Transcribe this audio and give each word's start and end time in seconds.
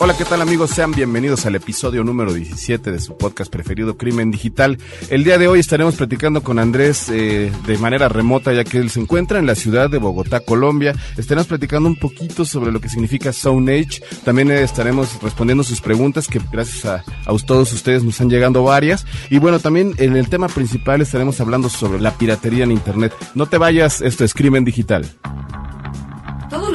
Hola, 0.00 0.16
¿qué 0.16 0.24
tal 0.24 0.40
amigos? 0.40 0.70
Sean 0.70 0.92
bienvenidos 0.92 1.44
al 1.44 1.56
episodio 1.56 2.04
número 2.04 2.32
17 2.32 2.92
de 2.92 3.00
su 3.00 3.16
podcast 3.16 3.50
preferido 3.50 3.96
Crimen 3.96 4.30
Digital. 4.30 4.78
El 5.10 5.24
día 5.24 5.38
de 5.38 5.48
hoy 5.48 5.58
estaremos 5.58 5.96
platicando 5.96 6.40
con 6.40 6.60
Andrés 6.60 7.08
eh, 7.08 7.50
de 7.66 7.78
manera 7.78 8.08
remota 8.08 8.52
ya 8.52 8.62
que 8.62 8.78
él 8.78 8.90
se 8.90 9.00
encuentra 9.00 9.40
en 9.40 9.46
la 9.46 9.56
ciudad 9.56 9.90
de 9.90 9.98
Bogotá, 9.98 10.38
Colombia. 10.38 10.94
Estaremos 11.16 11.48
platicando 11.48 11.88
un 11.88 11.96
poquito 11.96 12.44
sobre 12.44 12.70
lo 12.70 12.80
que 12.80 12.88
significa 12.88 13.32
Zone 13.32 13.80
Age. 13.80 14.00
También 14.24 14.52
estaremos 14.52 15.20
respondiendo 15.20 15.64
sus 15.64 15.80
preguntas 15.80 16.28
que 16.28 16.40
gracias 16.52 16.84
a, 16.84 17.04
todos 17.44 17.72
ustedes 17.72 18.04
nos 18.04 18.20
han 18.20 18.30
llegado 18.30 18.62
varias. 18.62 19.04
Y 19.30 19.38
bueno, 19.40 19.58
también 19.58 19.94
en 19.98 20.16
el 20.16 20.28
tema 20.28 20.46
principal 20.46 21.00
estaremos 21.00 21.40
hablando 21.40 21.68
sobre 21.68 22.00
la 22.00 22.16
piratería 22.16 22.62
en 22.62 22.70
Internet. 22.70 23.12
No 23.34 23.46
te 23.46 23.58
vayas, 23.58 24.00
esto 24.00 24.24
es 24.24 24.32
Crimen 24.32 24.64
Digital. 24.64 25.06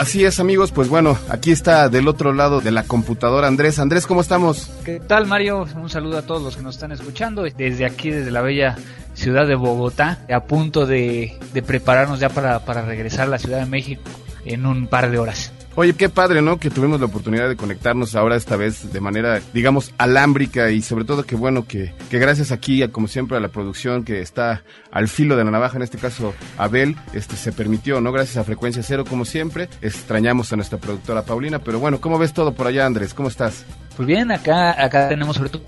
Así 0.00 0.24
es, 0.24 0.40
amigos, 0.40 0.72
pues 0.72 0.88
bueno, 0.88 1.18
aquí 1.28 1.50
está 1.50 1.90
del 1.90 2.08
otro 2.08 2.32
lado 2.32 2.62
de 2.62 2.70
la 2.70 2.84
computadora 2.84 3.48
Andrés. 3.48 3.78
Andrés, 3.78 4.06
¿cómo 4.06 4.22
estamos? 4.22 4.70
¿Qué 4.82 4.98
tal, 4.98 5.26
Mario? 5.26 5.66
Un 5.76 5.90
saludo 5.90 6.16
a 6.16 6.22
todos 6.22 6.42
los 6.42 6.56
que 6.56 6.62
nos 6.62 6.76
están 6.76 6.90
escuchando 6.90 7.42
desde 7.42 7.84
aquí, 7.84 8.08
desde 8.08 8.30
la 8.30 8.40
bella 8.40 8.76
ciudad 9.12 9.46
de 9.46 9.56
Bogotá, 9.56 10.20
a 10.34 10.40
punto 10.44 10.86
de, 10.86 11.38
prepararnos 11.66 12.18
ya 12.18 12.30
para, 12.30 12.64
para 12.64 12.80
regresar 12.80 13.26
a 13.26 13.30
la 13.32 13.38
Ciudad 13.38 13.58
de 13.58 13.66
México 13.66 14.00
en 14.46 14.64
un 14.64 14.86
par 14.86 15.10
de 15.10 15.18
horas. 15.18 15.52
Oye, 15.80 15.94
qué 15.94 16.10
padre, 16.10 16.42
¿no? 16.42 16.58
Que 16.58 16.68
tuvimos 16.68 17.00
la 17.00 17.06
oportunidad 17.06 17.48
de 17.48 17.56
conectarnos 17.56 18.14
ahora 18.14 18.36
esta 18.36 18.54
vez 18.54 18.92
de 18.92 19.00
manera, 19.00 19.40
digamos, 19.54 19.94
alámbrica 19.96 20.70
y 20.70 20.82
sobre 20.82 21.06
todo 21.06 21.24
que 21.24 21.36
bueno, 21.36 21.66
que, 21.66 21.94
que 22.10 22.18
gracias 22.18 22.52
aquí, 22.52 22.86
como 22.88 23.08
siempre, 23.08 23.38
a 23.38 23.40
la 23.40 23.48
producción 23.48 24.04
que 24.04 24.20
está 24.20 24.62
al 24.92 25.08
filo 25.08 25.36
de 25.36 25.44
la 25.44 25.50
navaja, 25.50 25.78
en 25.78 25.82
este 25.82 25.96
caso 25.96 26.34
Abel, 26.58 26.96
este 27.14 27.34
se 27.34 27.50
permitió, 27.50 28.02
¿no? 28.02 28.12
Gracias 28.12 28.36
a 28.36 28.44
Frecuencia 28.44 28.82
Cero, 28.82 29.06
como 29.08 29.24
siempre. 29.24 29.70
Extrañamos 29.80 30.52
a 30.52 30.56
nuestra 30.56 30.76
productora 30.76 31.22
Paulina, 31.22 31.60
pero 31.60 31.80
bueno, 31.80 31.98
¿cómo 31.98 32.18
ves 32.18 32.34
todo 32.34 32.52
por 32.52 32.66
allá, 32.66 32.84
Andrés? 32.84 33.14
¿Cómo 33.14 33.30
estás? 33.30 33.64
Pues 33.96 34.06
bien, 34.06 34.30
acá, 34.32 34.84
acá 34.84 35.08
tenemos 35.08 35.36
sobre 35.36 35.48
todo. 35.48 35.62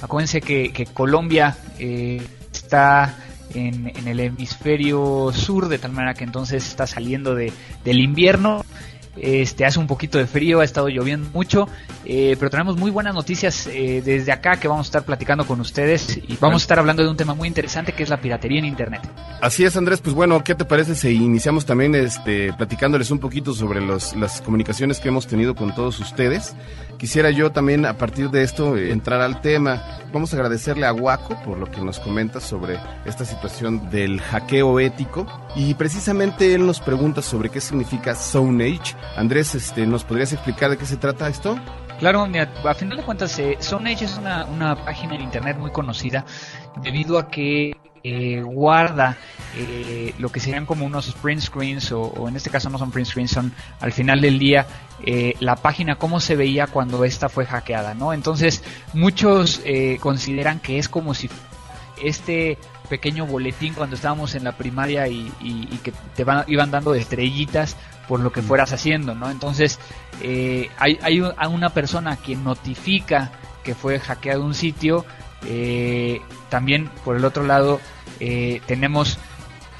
Acuérdense 0.00 0.40
que, 0.40 0.72
que 0.72 0.86
Colombia 0.86 1.56
eh, 1.78 2.20
está 2.52 3.14
en, 3.54 3.92
en, 3.96 4.08
el 4.08 4.18
hemisferio 4.18 5.30
sur, 5.32 5.68
de 5.68 5.78
tal 5.78 5.92
manera 5.92 6.14
que 6.14 6.24
entonces 6.24 6.66
está 6.66 6.88
saliendo 6.88 7.36
de, 7.36 7.52
del 7.84 8.00
invierno 8.00 8.64
este, 9.16 9.64
hace 9.64 9.78
un 9.78 9.86
poquito 9.86 10.18
de 10.18 10.26
frío, 10.26 10.60
ha 10.60 10.64
estado 10.64 10.88
lloviendo 10.88 11.28
mucho, 11.32 11.68
eh, 12.04 12.36
pero 12.38 12.50
tenemos 12.50 12.76
muy 12.76 12.90
buenas 12.90 13.14
noticias 13.14 13.66
eh, 13.66 14.02
desde 14.04 14.32
acá 14.32 14.56
que 14.56 14.68
vamos 14.68 14.86
a 14.86 14.88
estar 14.88 15.04
platicando 15.04 15.46
con 15.46 15.60
ustedes 15.60 16.16
y 16.16 16.36
vamos 16.40 16.62
a 16.62 16.64
estar 16.64 16.78
hablando 16.78 17.02
de 17.02 17.10
un 17.10 17.16
tema 17.16 17.34
muy 17.34 17.48
interesante 17.48 17.92
que 17.92 18.02
es 18.02 18.08
la 18.08 18.20
piratería 18.20 18.58
en 18.58 18.64
Internet. 18.64 19.02
Así 19.40 19.64
es, 19.64 19.76
Andrés. 19.76 20.00
Pues 20.00 20.14
bueno, 20.14 20.42
¿qué 20.44 20.54
te 20.54 20.64
parece 20.64 20.94
si 20.94 21.10
iniciamos 21.10 21.66
también 21.66 21.94
este, 21.94 22.52
platicándoles 22.52 23.10
un 23.10 23.18
poquito 23.18 23.52
sobre 23.54 23.80
los, 23.80 24.16
las 24.16 24.40
comunicaciones 24.40 25.00
que 25.00 25.08
hemos 25.08 25.26
tenido 25.26 25.54
con 25.54 25.74
todos 25.74 25.98
ustedes? 26.00 26.54
Quisiera 26.98 27.30
yo 27.30 27.50
también 27.50 27.84
a 27.84 27.98
partir 27.98 28.30
de 28.30 28.44
esto 28.44 28.76
eh, 28.76 28.92
entrar 28.92 29.20
al 29.20 29.40
tema. 29.40 29.82
Vamos 30.12 30.32
a 30.32 30.36
agradecerle 30.36 30.86
a 30.86 30.92
Waco 30.92 31.36
por 31.42 31.58
lo 31.58 31.68
que 31.68 31.80
nos 31.80 31.98
comenta 31.98 32.40
sobre 32.40 32.78
esta 33.04 33.24
situación 33.24 33.90
del 33.90 34.20
hackeo 34.20 34.78
ético 34.78 35.26
y 35.56 35.74
precisamente 35.74 36.54
él 36.54 36.64
nos 36.64 36.80
pregunta 36.80 37.20
sobre 37.20 37.50
qué 37.50 37.60
significa 37.60 38.14
Zone 38.14 38.64
Age. 38.64 38.94
Andrés, 39.16 39.54
este, 39.54 39.86
¿nos 39.86 40.04
podrías 40.04 40.32
explicar 40.32 40.70
de 40.70 40.78
qué 40.78 40.86
se 40.86 40.96
trata 40.96 41.28
esto? 41.28 41.58
Claro, 41.98 42.26
a 42.64 42.74
final 42.74 42.96
de 42.96 43.04
cuentas, 43.04 43.38
eh, 43.38 43.56
Age 43.60 44.04
es 44.04 44.18
una, 44.18 44.74
página 44.84 45.14
en 45.14 45.22
internet 45.22 45.56
muy 45.56 45.70
conocida 45.70 46.24
debido 46.82 47.18
a 47.18 47.28
que 47.28 47.76
eh, 48.04 48.42
guarda 48.42 49.16
eh, 49.56 50.12
lo 50.18 50.30
que 50.30 50.40
serían 50.40 50.66
como 50.66 50.84
unos 50.84 51.14
print 51.14 51.40
screens 51.40 51.92
o, 51.92 52.26
en 52.26 52.34
este 52.34 52.50
caso 52.50 52.68
no 52.68 52.76
son 52.76 52.90
print 52.90 53.06
screens 53.06 53.30
son 53.30 53.52
al 53.78 53.92
final 53.92 54.20
del 54.20 54.40
día 54.40 54.66
eh, 55.06 55.34
la 55.38 55.54
página 55.54 55.94
cómo 55.94 56.18
se 56.18 56.34
veía 56.34 56.66
cuando 56.66 57.04
esta 57.04 57.28
fue 57.28 57.46
hackeada 57.46 57.94
no 57.94 58.12
entonces 58.12 58.64
muchos 58.92 59.62
consideran 60.00 60.58
que 60.58 60.78
es 60.80 60.88
como 60.88 61.14
si 61.14 61.30
este 62.02 62.58
pequeño 62.88 63.24
boletín 63.24 63.74
cuando 63.74 63.94
estábamos 63.94 64.34
en 64.34 64.42
la 64.42 64.52
primaria 64.52 65.06
y, 65.06 65.30
que 65.84 65.92
te 66.16 66.24
van, 66.24 66.44
iban 66.48 66.72
dando 66.72 66.94
estrellitas 66.94 67.76
por 68.12 68.20
lo 68.20 68.30
que 68.30 68.42
fueras 68.42 68.74
haciendo 68.74 69.14
no 69.14 69.30
entonces 69.30 69.78
hay, 70.78 70.98
hay 71.00 71.20
una 71.20 71.70
persona 71.70 72.16
quien 72.16 72.44
notifica 72.44 73.32
que 73.64 73.74
fue 73.74 73.98
hackeado 73.98 74.44
un 74.44 74.52
sitio 74.52 75.06
eh, 75.46 76.20
también 76.48 76.90
por 77.04 77.16
el 77.16 77.24
otro 77.24 77.44
lado 77.44 77.80
eh, 78.20 78.60
tenemos 78.66 79.18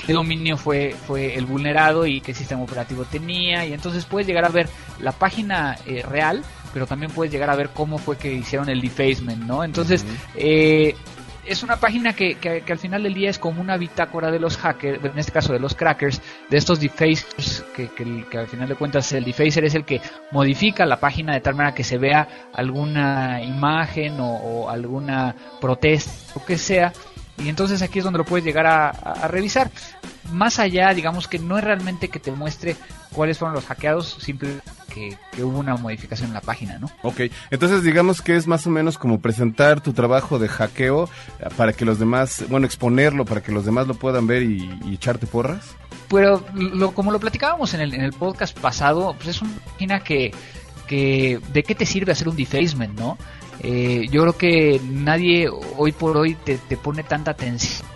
qué 0.05 0.13
dominio 0.13 0.57
fue, 0.57 0.97
fue 1.07 1.37
el 1.37 1.47
vulnerado 1.47 2.07
y 2.07 2.21
qué 2.21 2.35
sistema 2.35 2.63
operativo 2.63 3.05
tenía 3.05 3.65
y 3.67 3.73
entonces 3.73 4.05
puedes 4.05 4.27
llegar 4.27 4.45
a 4.45 4.49
ver 4.49 4.69
la 4.99 5.13
página 5.13 5.77
eh, 5.87 6.03
real 6.09 6.43
pero 6.73 6.87
también 6.87 7.13
puedes 7.13 7.33
llegar 7.33 7.51
a 7.51 7.57
ver 7.57 7.71
cómo 7.71 7.99
fue 7.99 8.17
que 8.17 8.33
hicieron 8.33 8.71
el 8.71 8.81
defacement, 8.81 9.45
¿no? 9.45 9.63
Entonces, 9.63 10.07
eh, 10.35 10.97
es 11.45 11.63
una 11.63 11.77
página 11.77 12.13
que, 12.13 12.37
que, 12.37 12.63
al 12.71 12.79
final 12.79 13.03
del 13.03 13.15
día 13.15 13.31
es 13.31 13.39
como 13.39 13.61
una 13.61 13.77
bitácora 13.77 14.31
de 14.31 14.39
los 14.39 14.57
hackers, 14.57 15.05
en 15.05 15.19
este 15.19 15.33
caso 15.33 15.53
de 15.53 15.59
los 15.59 15.75
crackers, 15.75 16.21
de 16.49 16.57
estos 16.57 16.81
defacers, 16.81 17.65
que, 17.75 17.89
que, 17.89 18.39
al 18.39 18.47
final 18.47 18.69
de 18.69 18.75
cuentas 18.75 19.13
el 19.13 19.25
defacer 19.25 19.65
es 19.65 19.75
el 19.75 19.85
que 19.85 20.01
modifica 20.31 20.87
la 20.87 21.01
página 21.01 21.35
de 21.35 21.41
tal 21.41 21.55
manera 21.55 21.75
que 21.75 21.85
se 21.85 21.99
vea 21.99 22.29
alguna 22.53 23.43
imagen 23.43 24.17
o, 24.21 24.69
alguna 24.69 25.35
protesta 25.61 26.13
o 26.35 26.45
que 26.45 26.57
sea. 26.57 26.93
Y 27.39 27.49
entonces 27.49 27.83
aquí 27.83 27.99
es 27.99 28.05
donde 28.05 28.19
lo 28.19 28.25
puedes 28.25 28.45
llegar 28.45 28.67
a 28.67 29.27
revisar 29.27 29.71
más 30.33 30.59
allá, 30.59 30.93
digamos 30.95 31.29
que 31.29 31.39
no 31.39 31.59
es 31.59 31.65
realmente 31.65 32.09
que 32.09 32.19
te 32.19 32.33
muestre 32.33 32.77
cuáles 33.13 33.39
fueron 33.39 33.55
los 33.55 33.67
hackeados, 33.67 34.17
simplemente 34.21 34.65
que, 34.93 35.17
hubo 35.39 35.59
una 35.59 35.77
modificación 35.77 36.29
en 36.29 36.35
la 36.35 36.41
página, 36.41 36.79
¿no? 36.79 36.91
Ok, 37.03 37.23
entonces 37.51 37.83
digamos 37.83 38.23
que 38.23 38.37
es 38.37 38.47
más 38.47 38.67
o 38.67 38.71
menos 38.71 38.99
como 38.99 39.21
presentar 39.21 39.81
tu 39.81 39.93
trabajo 39.93 40.39
de 40.39 40.49
hackeo 40.49 41.09
eh, 41.41 41.49
para 41.57 41.73
que 41.73 41.85
los 41.85 41.99
demás, 41.99 42.45
bueno, 42.49 42.67
exponerlo 42.67 43.25
para 43.25 43.43
que 43.43 43.53
los 43.53 43.65
demás 43.65 43.87
lo 43.87 43.95
puedan 43.95 44.27
ver 44.27 44.43
y, 44.43 44.71
echarte 44.93 45.27
porras. 45.27 45.75
Pero 46.09 46.45
lo, 46.55 46.93
como 46.93 47.11
lo 47.11 47.19
platicábamos 47.19 47.73
en 47.75 47.81
el, 47.81 47.95
en 47.95 48.03
el 48.03 48.13
podcast 48.13 48.59
pasado, 48.59 49.15
pues 49.15 49.29
es 49.29 49.43
una 49.43 49.53
página 49.73 50.01
que, 50.01 50.33
que, 50.87 51.41
¿de 51.53 51.63
qué 51.63 51.75
te 51.75 51.87
sirve 51.87 52.13
hacer 52.13 52.29
un 52.29 52.37
defacement, 52.37 52.99
no? 52.99 53.17
Eh, 53.61 54.07
yo 54.11 54.23
creo 54.23 54.37
que 54.37 54.81
nadie 54.85 55.49
hoy 55.77 55.93
por 55.93 56.17
hoy 56.17 56.35
te, 56.35 56.59
te 56.59 56.77
pone 56.77 57.03
tanta 57.03 57.31
atención 57.31 57.87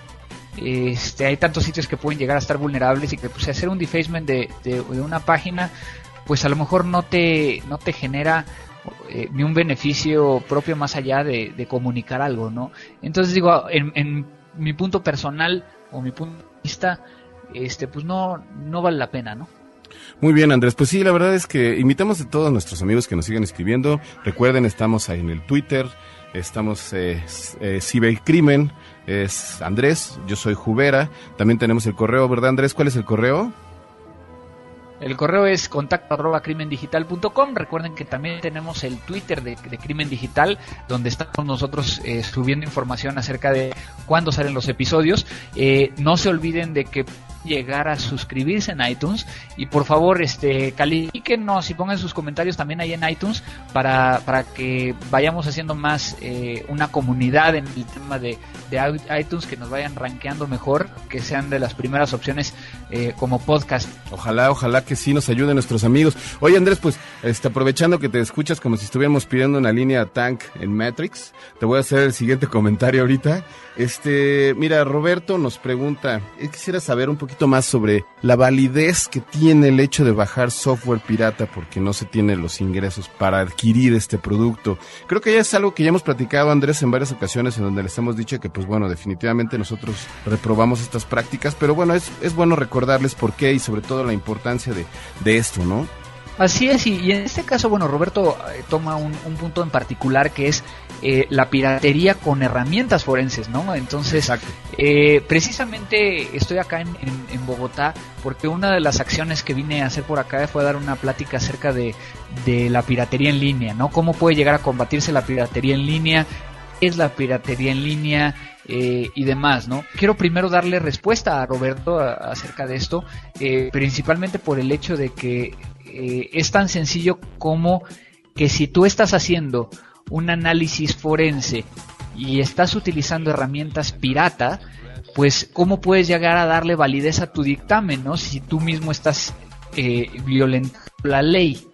este, 0.56 1.26
hay 1.26 1.36
tantos 1.36 1.64
sitios 1.64 1.86
que 1.86 1.96
pueden 1.96 2.18
llegar 2.18 2.36
a 2.36 2.40
estar 2.40 2.56
vulnerables 2.56 3.12
y 3.12 3.16
que 3.16 3.28
pues, 3.28 3.46
hacer 3.48 3.68
un 3.68 3.78
defacement 3.78 4.26
de, 4.26 4.50
de, 4.64 4.80
una 4.80 5.20
página, 5.20 5.70
pues 6.26 6.44
a 6.44 6.48
lo 6.48 6.56
mejor 6.56 6.84
no 6.84 7.02
te, 7.02 7.62
no 7.68 7.78
te 7.78 7.92
genera 7.92 8.44
eh, 9.08 9.28
ni 9.32 9.42
un 9.42 9.54
beneficio 9.54 10.42
propio 10.48 10.76
más 10.76 10.96
allá 10.96 11.24
de, 11.24 11.66
comunicar 11.68 12.20
algo, 12.22 12.50
¿no? 12.50 12.72
Entonces 13.02 13.34
digo, 13.34 13.64
en, 13.70 14.26
mi 14.58 14.72
punto 14.72 15.02
personal 15.02 15.64
o 15.92 16.00
mi 16.00 16.12
punto 16.12 16.38
de 16.38 16.44
vista, 16.62 17.00
este, 17.52 17.88
pues 17.88 18.04
no, 18.04 18.42
no 18.64 18.80
vale 18.80 18.96
la 18.96 19.10
pena, 19.10 19.34
¿no? 19.34 19.48
Muy 20.20 20.32
bien, 20.32 20.50
Andrés. 20.50 20.74
Pues 20.74 20.88
sí, 20.88 21.04
la 21.04 21.12
verdad 21.12 21.34
es 21.34 21.46
que 21.46 21.78
invitamos 21.78 22.20
a 22.20 22.28
todos 22.28 22.50
nuestros 22.50 22.80
amigos 22.82 23.06
que 23.06 23.16
nos 23.16 23.26
sigan 23.26 23.42
escribiendo. 23.42 24.00
Recuerden, 24.24 24.64
estamos 24.64 25.10
ahí 25.10 25.20
en 25.20 25.30
el 25.30 25.42
Twitter, 25.42 25.86
estamos 26.32 26.92
eh, 26.92 27.22
eh 27.60 27.80
es 29.06 29.62
Andrés, 29.62 30.18
yo 30.26 30.34
soy 30.34 30.54
Jubera, 30.54 31.10
también 31.36 31.58
tenemos 31.58 31.86
el 31.86 31.94
correo, 31.94 32.28
¿verdad 32.28 32.50
Andrés? 32.50 32.74
¿Cuál 32.74 32.88
es 32.88 32.96
el 32.96 33.04
correo? 33.04 33.52
El 35.00 35.16
correo 35.16 35.46
es 35.46 35.68
contacto 35.68 36.14
arroba. 36.14 36.42
Recuerden 37.54 37.94
que 37.94 38.04
también 38.04 38.40
tenemos 38.40 38.84
el 38.84 38.98
Twitter 38.98 39.42
de, 39.42 39.56
Crimen 39.56 40.08
Digital, 40.08 40.58
donde 40.88 41.08
estamos 41.08 41.44
nosotros 41.44 42.00
eh, 42.04 42.22
subiendo 42.22 42.64
información 42.64 43.18
acerca 43.18 43.52
de 43.52 43.74
cuándo 44.06 44.32
salen 44.32 44.54
los 44.54 44.68
episodios. 44.68 45.26
Eh, 45.54 45.92
no 45.98 46.16
se 46.16 46.28
olviden 46.28 46.72
de 46.74 46.84
que 46.84 47.04
llegar 47.46 47.88
a 47.88 47.96
suscribirse 47.96 48.72
en 48.72 48.80
iTunes 48.82 49.26
y 49.56 49.66
por 49.66 49.84
favor 49.84 50.20
este 50.20 50.72
califíquenos 50.72 51.70
y 51.70 51.74
pongan 51.74 51.98
sus 51.98 52.12
comentarios 52.12 52.56
también 52.56 52.80
ahí 52.80 52.92
en 52.92 53.08
iTunes 53.08 53.42
para, 53.72 54.20
para 54.24 54.44
que 54.44 54.94
vayamos 55.10 55.46
haciendo 55.46 55.74
más 55.74 56.16
eh, 56.20 56.66
una 56.68 56.88
comunidad 56.88 57.54
en 57.54 57.66
el 57.66 57.84
tema 57.86 58.18
de, 58.18 58.38
de 58.70 59.00
iTunes 59.18 59.46
que 59.46 59.56
nos 59.56 59.70
vayan 59.70 59.94
rankeando 59.94 60.46
mejor, 60.46 60.88
que 61.08 61.20
sean 61.20 61.48
de 61.48 61.58
las 61.58 61.74
primeras 61.74 62.12
opciones 62.12 62.52
eh, 62.90 63.14
como 63.18 63.38
podcast. 63.40 63.88
Ojalá, 64.10 64.50
ojalá 64.50 64.84
que 64.84 64.96
sí 64.96 65.12
nos 65.12 65.28
ayuden 65.28 65.54
nuestros 65.54 65.84
amigos. 65.84 66.16
Oye 66.40 66.56
Andrés, 66.56 66.78
pues 66.80 66.98
este, 67.22 67.48
aprovechando 67.48 67.98
que 67.98 68.08
te 68.08 68.20
escuchas 68.20 68.60
como 68.60 68.76
si 68.76 68.84
estuviéramos 68.84 69.26
pidiendo 69.26 69.58
una 69.58 69.72
línea 69.72 70.06
tank 70.06 70.42
en 70.60 70.72
Matrix, 70.72 71.32
te 71.58 71.66
voy 71.66 71.78
a 71.78 71.80
hacer 71.80 72.00
el 72.00 72.12
siguiente 72.12 72.46
comentario 72.48 73.02
ahorita. 73.02 73.44
Este, 73.76 74.54
mira, 74.56 74.84
Roberto 74.84 75.36
nos 75.36 75.58
pregunta, 75.58 76.22
eh, 76.38 76.48
quisiera 76.48 76.80
saber 76.80 77.10
un 77.10 77.16
poquito 77.16 77.46
más 77.46 77.66
sobre 77.66 78.04
la 78.22 78.34
validez 78.34 79.08
que 79.08 79.20
tiene 79.20 79.68
el 79.68 79.80
hecho 79.80 80.04
de 80.04 80.12
bajar 80.12 80.50
software 80.50 81.00
pirata 81.00 81.46
porque 81.46 81.78
no 81.78 81.92
se 81.92 82.06
tienen 82.06 82.40
los 82.40 82.60
ingresos 82.62 83.08
para 83.08 83.40
adquirir 83.40 83.92
este 83.94 84.16
producto. 84.16 84.78
Creo 85.06 85.20
que 85.20 85.34
ya 85.34 85.40
es 85.40 85.52
algo 85.54 85.74
que 85.74 85.82
ya 85.82 85.90
hemos 85.90 86.02
platicado, 86.02 86.50
Andrés, 86.50 86.82
en 86.82 86.90
varias 86.90 87.12
ocasiones 87.12 87.58
en 87.58 87.64
donde 87.64 87.82
les 87.82 87.96
hemos 87.98 88.16
dicho 88.16 88.40
que, 88.40 88.48
pues 88.48 88.66
bueno, 88.66 88.88
definitivamente 88.88 89.58
nosotros 89.58 89.96
reprobamos 90.24 90.80
estas 90.80 91.04
prácticas, 91.04 91.54
pero 91.54 91.74
bueno, 91.74 91.94
es, 91.94 92.10
es 92.22 92.34
bueno 92.34 92.56
recordarles 92.76 93.14
por 93.14 93.32
qué 93.32 93.54
y 93.54 93.58
sobre 93.58 93.80
todo 93.80 94.04
la 94.04 94.12
importancia 94.12 94.74
de, 94.74 94.84
de 95.24 95.38
esto, 95.38 95.64
¿no? 95.64 95.88
Así 96.36 96.68
es, 96.68 96.86
y, 96.86 97.10
en 97.10 97.22
este 97.22 97.44
caso, 97.44 97.70
bueno, 97.70 97.88
Roberto 97.88 98.36
eh, 98.54 98.62
toma 98.68 98.96
un, 98.96 99.14
punto 99.40 99.62
en 99.62 99.70
particular 99.70 100.32
que 100.32 100.48
es 100.48 100.62
eh, 101.00 101.26
la 101.30 101.48
piratería 101.48 102.14
con 102.14 102.42
herramientas 102.42 103.04
forenses, 103.04 103.48
¿no? 103.48 103.74
Entonces, 103.74 104.30
eh, 104.76 105.22
precisamente 105.26 106.36
estoy 106.36 106.58
acá 106.58 106.82
en, 106.82 107.46
Bogotá 107.46 107.94
porque 108.22 108.48
una 108.48 108.72
de 108.72 108.80
las 108.80 109.00
acciones 109.00 109.42
que 109.42 109.54
vine 109.54 109.82
a 109.82 109.86
hacer 109.86 110.02
por 110.02 110.18
acá 110.18 110.46
fue 110.48 110.64
dar 110.64 110.76
una 110.76 110.96
plática 110.96 111.36
acerca 111.36 111.72
de, 111.72 111.94
de 112.44 112.68
la 112.68 112.82
piratería 112.82 113.30
en 113.30 113.40
línea, 113.40 113.72
¿no? 113.72 113.88
Cómo 113.88 114.12
puede 114.12 114.36
llegar 114.36 114.56
a 114.56 114.58
combatirse 114.58 115.12
la 115.12 115.24
piratería 115.24 115.74
en 115.74 115.86
línea, 115.86 116.26
es 116.82 116.98
la 116.98 117.08
piratería 117.08 117.72
en 117.72 117.82
línea 117.82 118.55
eh, 118.68 119.10
y 119.14 119.24
demás, 119.24 119.68
¿no? 119.68 119.84
Quiero 119.96 120.16
primero 120.16 120.48
darle 120.48 120.80
respuesta 120.80 121.40
a 121.40 121.46
Roberto 121.46 122.00
acerca 122.00 122.66
de 122.66 122.74
esto, 122.74 123.04
eh, 123.38 123.68
principalmente 123.70 124.40
por 124.40 124.58
el 124.58 124.72
hecho 124.72 124.96
de 124.96 125.10
que 125.10 125.54
eh, 125.86 126.30
es 126.32 126.50
tan 126.50 126.68
sencillo 126.68 127.20
como 127.38 127.84
que 128.34 128.48
si 128.48 128.66
tú 128.66 128.84
estás 128.84 129.14
haciendo 129.14 129.70
un 130.10 130.30
análisis 130.30 130.96
forense 130.96 131.64
y 132.16 132.40
estás 132.40 132.74
utilizando 132.74 133.30
herramientas 133.30 133.92
pirata, 133.92 134.58
pues 135.14 135.48
cómo 135.52 135.80
puedes 135.80 136.08
llegar 136.08 136.36
a 136.36 136.46
darle 136.46 136.74
validez 136.74 137.20
a 137.20 137.32
tu 137.32 137.44
dictamen, 137.44 138.02
¿no? 138.02 138.16
Si 138.16 138.40
tú 138.40 138.60
mismo 138.60 138.90
estás 138.90 139.32
violentando 140.24 140.80
la 141.04 141.22
ley. 141.22 141.66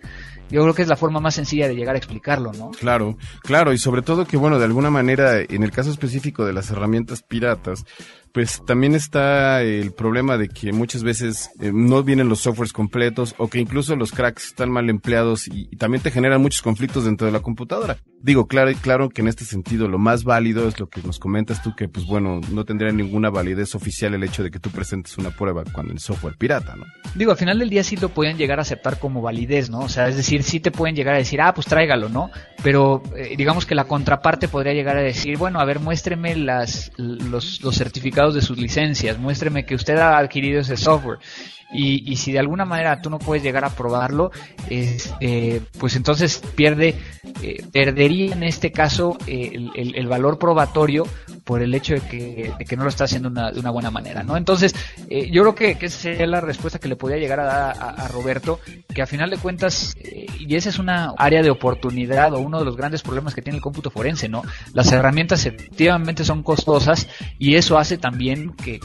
Yo 0.52 0.62
creo 0.62 0.74
que 0.74 0.82
es 0.82 0.88
la 0.88 0.96
forma 0.96 1.18
más 1.18 1.34
sencilla 1.34 1.66
de 1.66 1.74
llegar 1.74 1.94
a 1.94 1.98
explicarlo, 1.98 2.52
¿no? 2.52 2.70
Claro, 2.72 3.16
claro, 3.42 3.72
y 3.72 3.78
sobre 3.78 4.02
todo 4.02 4.26
que, 4.26 4.36
bueno, 4.36 4.58
de 4.58 4.66
alguna 4.66 4.90
manera, 4.90 5.40
en 5.40 5.62
el 5.62 5.70
caso 5.70 5.90
específico 5.90 6.44
de 6.44 6.52
las 6.52 6.70
herramientas 6.70 7.22
piratas, 7.22 7.86
pues 8.32 8.62
también 8.66 8.94
está 8.94 9.62
el 9.62 9.92
problema 9.92 10.38
de 10.38 10.48
que 10.48 10.72
muchas 10.72 11.02
veces 11.02 11.50
eh, 11.60 11.70
no 11.72 12.02
vienen 12.02 12.28
los 12.28 12.40
softwares 12.40 12.72
completos 12.72 13.34
o 13.38 13.48
que 13.48 13.58
incluso 13.58 13.94
los 13.94 14.12
cracks 14.12 14.46
están 14.46 14.70
mal 14.70 14.88
empleados 14.88 15.48
y, 15.48 15.66
también 15.76 16.02
te 16.02 16.10
generan 16.10 16.40
muchos 16.40 16.62
conflictos 16.62 17.04
dentro 17.04 17.26
de 17.26 17.32
la 17.32 17.40
computadora. 17.40 17.98
Digo, 18.22 18.46
claro, 18.46 18.70
claro 18.80 19.08
que 19.08 19.20
en 19.20 19.28
este 19.28 19.44
sentido 19.44 19.88
lo 19.88 19.98
más 19.98 20.22
válido 20.22 20.68
es 20.68 20.78
lo 20.78 20.88
que 20.88 21.02
nos 21.02 21.18
comentas 21.18 21.62
tú, 21.62 21.74
que 21.74 21.88
pues 21.88 22.06
bueno, 22.06 22.40
no 22.52 22.64
tendría 22.64 22.92
ninguna 22.92 23.30
validez 23.30 23.74
oficial 23.74 24.14
el 24.14 24.22
hecho 24.22 24.44
de 24.44 24.50
que 24.50 24.60
tú 24.60 24.70
presentes 24.70 25.18
una 25.18 25.30
prueba 25.30 25.64
cuando 25.72 25.92
el 25.92 25.98
software 25.98 26.36
pirata, 26.38 26.76
¿no? 26.76 26.86
Digo, 27.16 27.32
al 27.32 27.36
final 27.36 27.58
del 27.58 27.68
día 27.68 27.82
sí 27.82 27.96
lo 27.96 28.10
pueden 28.10 28.38
llegar 28.38 28.60
a 28.60 28.62
aceptar 28.62 28.98
como 28.98 29.22
validez, 29.22 29.70
¿no? 29.70 29.80
O 29.80 29.88
sea, 29.88 30.08
es 30.08 30.16
decir, 30.16 30.44
sí 30.44 30.60
te 30.60 30.70
pueden 30.70 30.94
llegar 30.94 31.16
a 31.16 31.18
decir, 31.18 31.40
ah, 31.40 31.52
pues 31.52 31.66
tráigalo, 31.66 32.08
¿no? 32.08 32.30
Pero 32.62 33.02
eh, 33.16 33.34
digamos 33.36 33.66
que 33.66 33.74
la 33.74 33.84
contraparte 33.84 34.46
podría 34.46 34.72
llegar 34.72 34.96
a 34.96 35.02
decir, 35.02 35.36
bueno, 35.36 35.58
a 35.58 35.64
ver, 35.64 35.80
muéstreme 35.80 36.36
las, 36.36 36.92
los, 36.96 37.60
los 37.62 37.76
certificados 37.76 38.21
de 38.30 38.42
sus 38.42 38.58
licencias, 38.58 39.18
muéstreme 39.18 39.64
que 39.64 39.74
usted 39.74 39.96
ha 39.98 40.18
adquirido 40.18 40.60
ese 40.60 40.76
software. 40.76 41.18
Y, 41.74 42.16
si 42.16 42.32
de 42.32 42.38
alguna 42.38 42.66
manera 42.66 43.00
tú 43.00 43.08
no 43.08 43.18
puedes 43.18 43.42
llegar 43.42 43.64
a 43.64 43.70
probarlo, 43.70 44.30
eh, 44.68 45.62
pues 45.78 45.96
entonces 45.96 46.42
pierde, 46.54 46.94
eh, 47.42 47.64
perdería 47.72 48.34
en 48.34 48.42
este 48.42 48.70
caso 48.70 49.16
el, 49.26 49.70
el, 49.74 50.06
valor 50.06 50.38
probatorio 50.38 51.06
por 51.44 51.62
el 51.62 51.74
hecho 51.74 51.94
de 51.94 52.00
que, 52.00 52.76
no 52.76 52.84
lo 52.84 52.88
está 52.88 53.04
haciendo 53.04 53.30
de 53.30 53.58
una 53.58 53.70
buena 53.70 53.90
manera, 53.90 54.22
¿no? 54.22 54.36
Entonces, 54.36 54.74
eh, 55.08 55.30
yo 55.30 55.42
creo 55.42 55.54
que, 55.54 55.74
que, 55.78 55.86
esa 55.86 55.98
sería 55.98 56.26
la 56.26 56.40
respuesta 56.40 56.78
que 56.78 56.88
le 56.88 56.96
podía 56.96 57.16
llegar 57.16 57.40
a 57.40 57.44
dar 57.44 57.76
a, 57.78 58.08
Roberto, 58.08 58.60
que 58.94 59.02
a 59.02 59.06
final 59.06 59.30
de 59.30 59.38
cuentas, 59.38 59.94
eh, 60.00 60.26
y 60.38 60.54
esa 60.56 60.68
es 60.68 60.78
una 60.78 61.12
área 61.18 61.42
de 61.42 61.50
oportunidad 61.50 62.32
o 62.34 62.38
uno 62.38 62.58
de 62.58 62.64
los 62.64 62.76
grandes 62.76 63.02
problemas 63.02 63.34
que 63.34 63.42
tiene 63.42 63.56
el 63.56 63.62
cómputo 63.62 63.90
forense, 63.90 64.28
¿no? 64.28 64.42
Las 64.72 64.92
herramientas 64.92 65.44
efectivamente 65.46 66.24
son 66.24 66.42
costosas 66.42 67.08
y 67.38 67.56
eso 67.56 67.78
hace 67.78 67.98
también 67.98 68.52
que, 68.52 68.80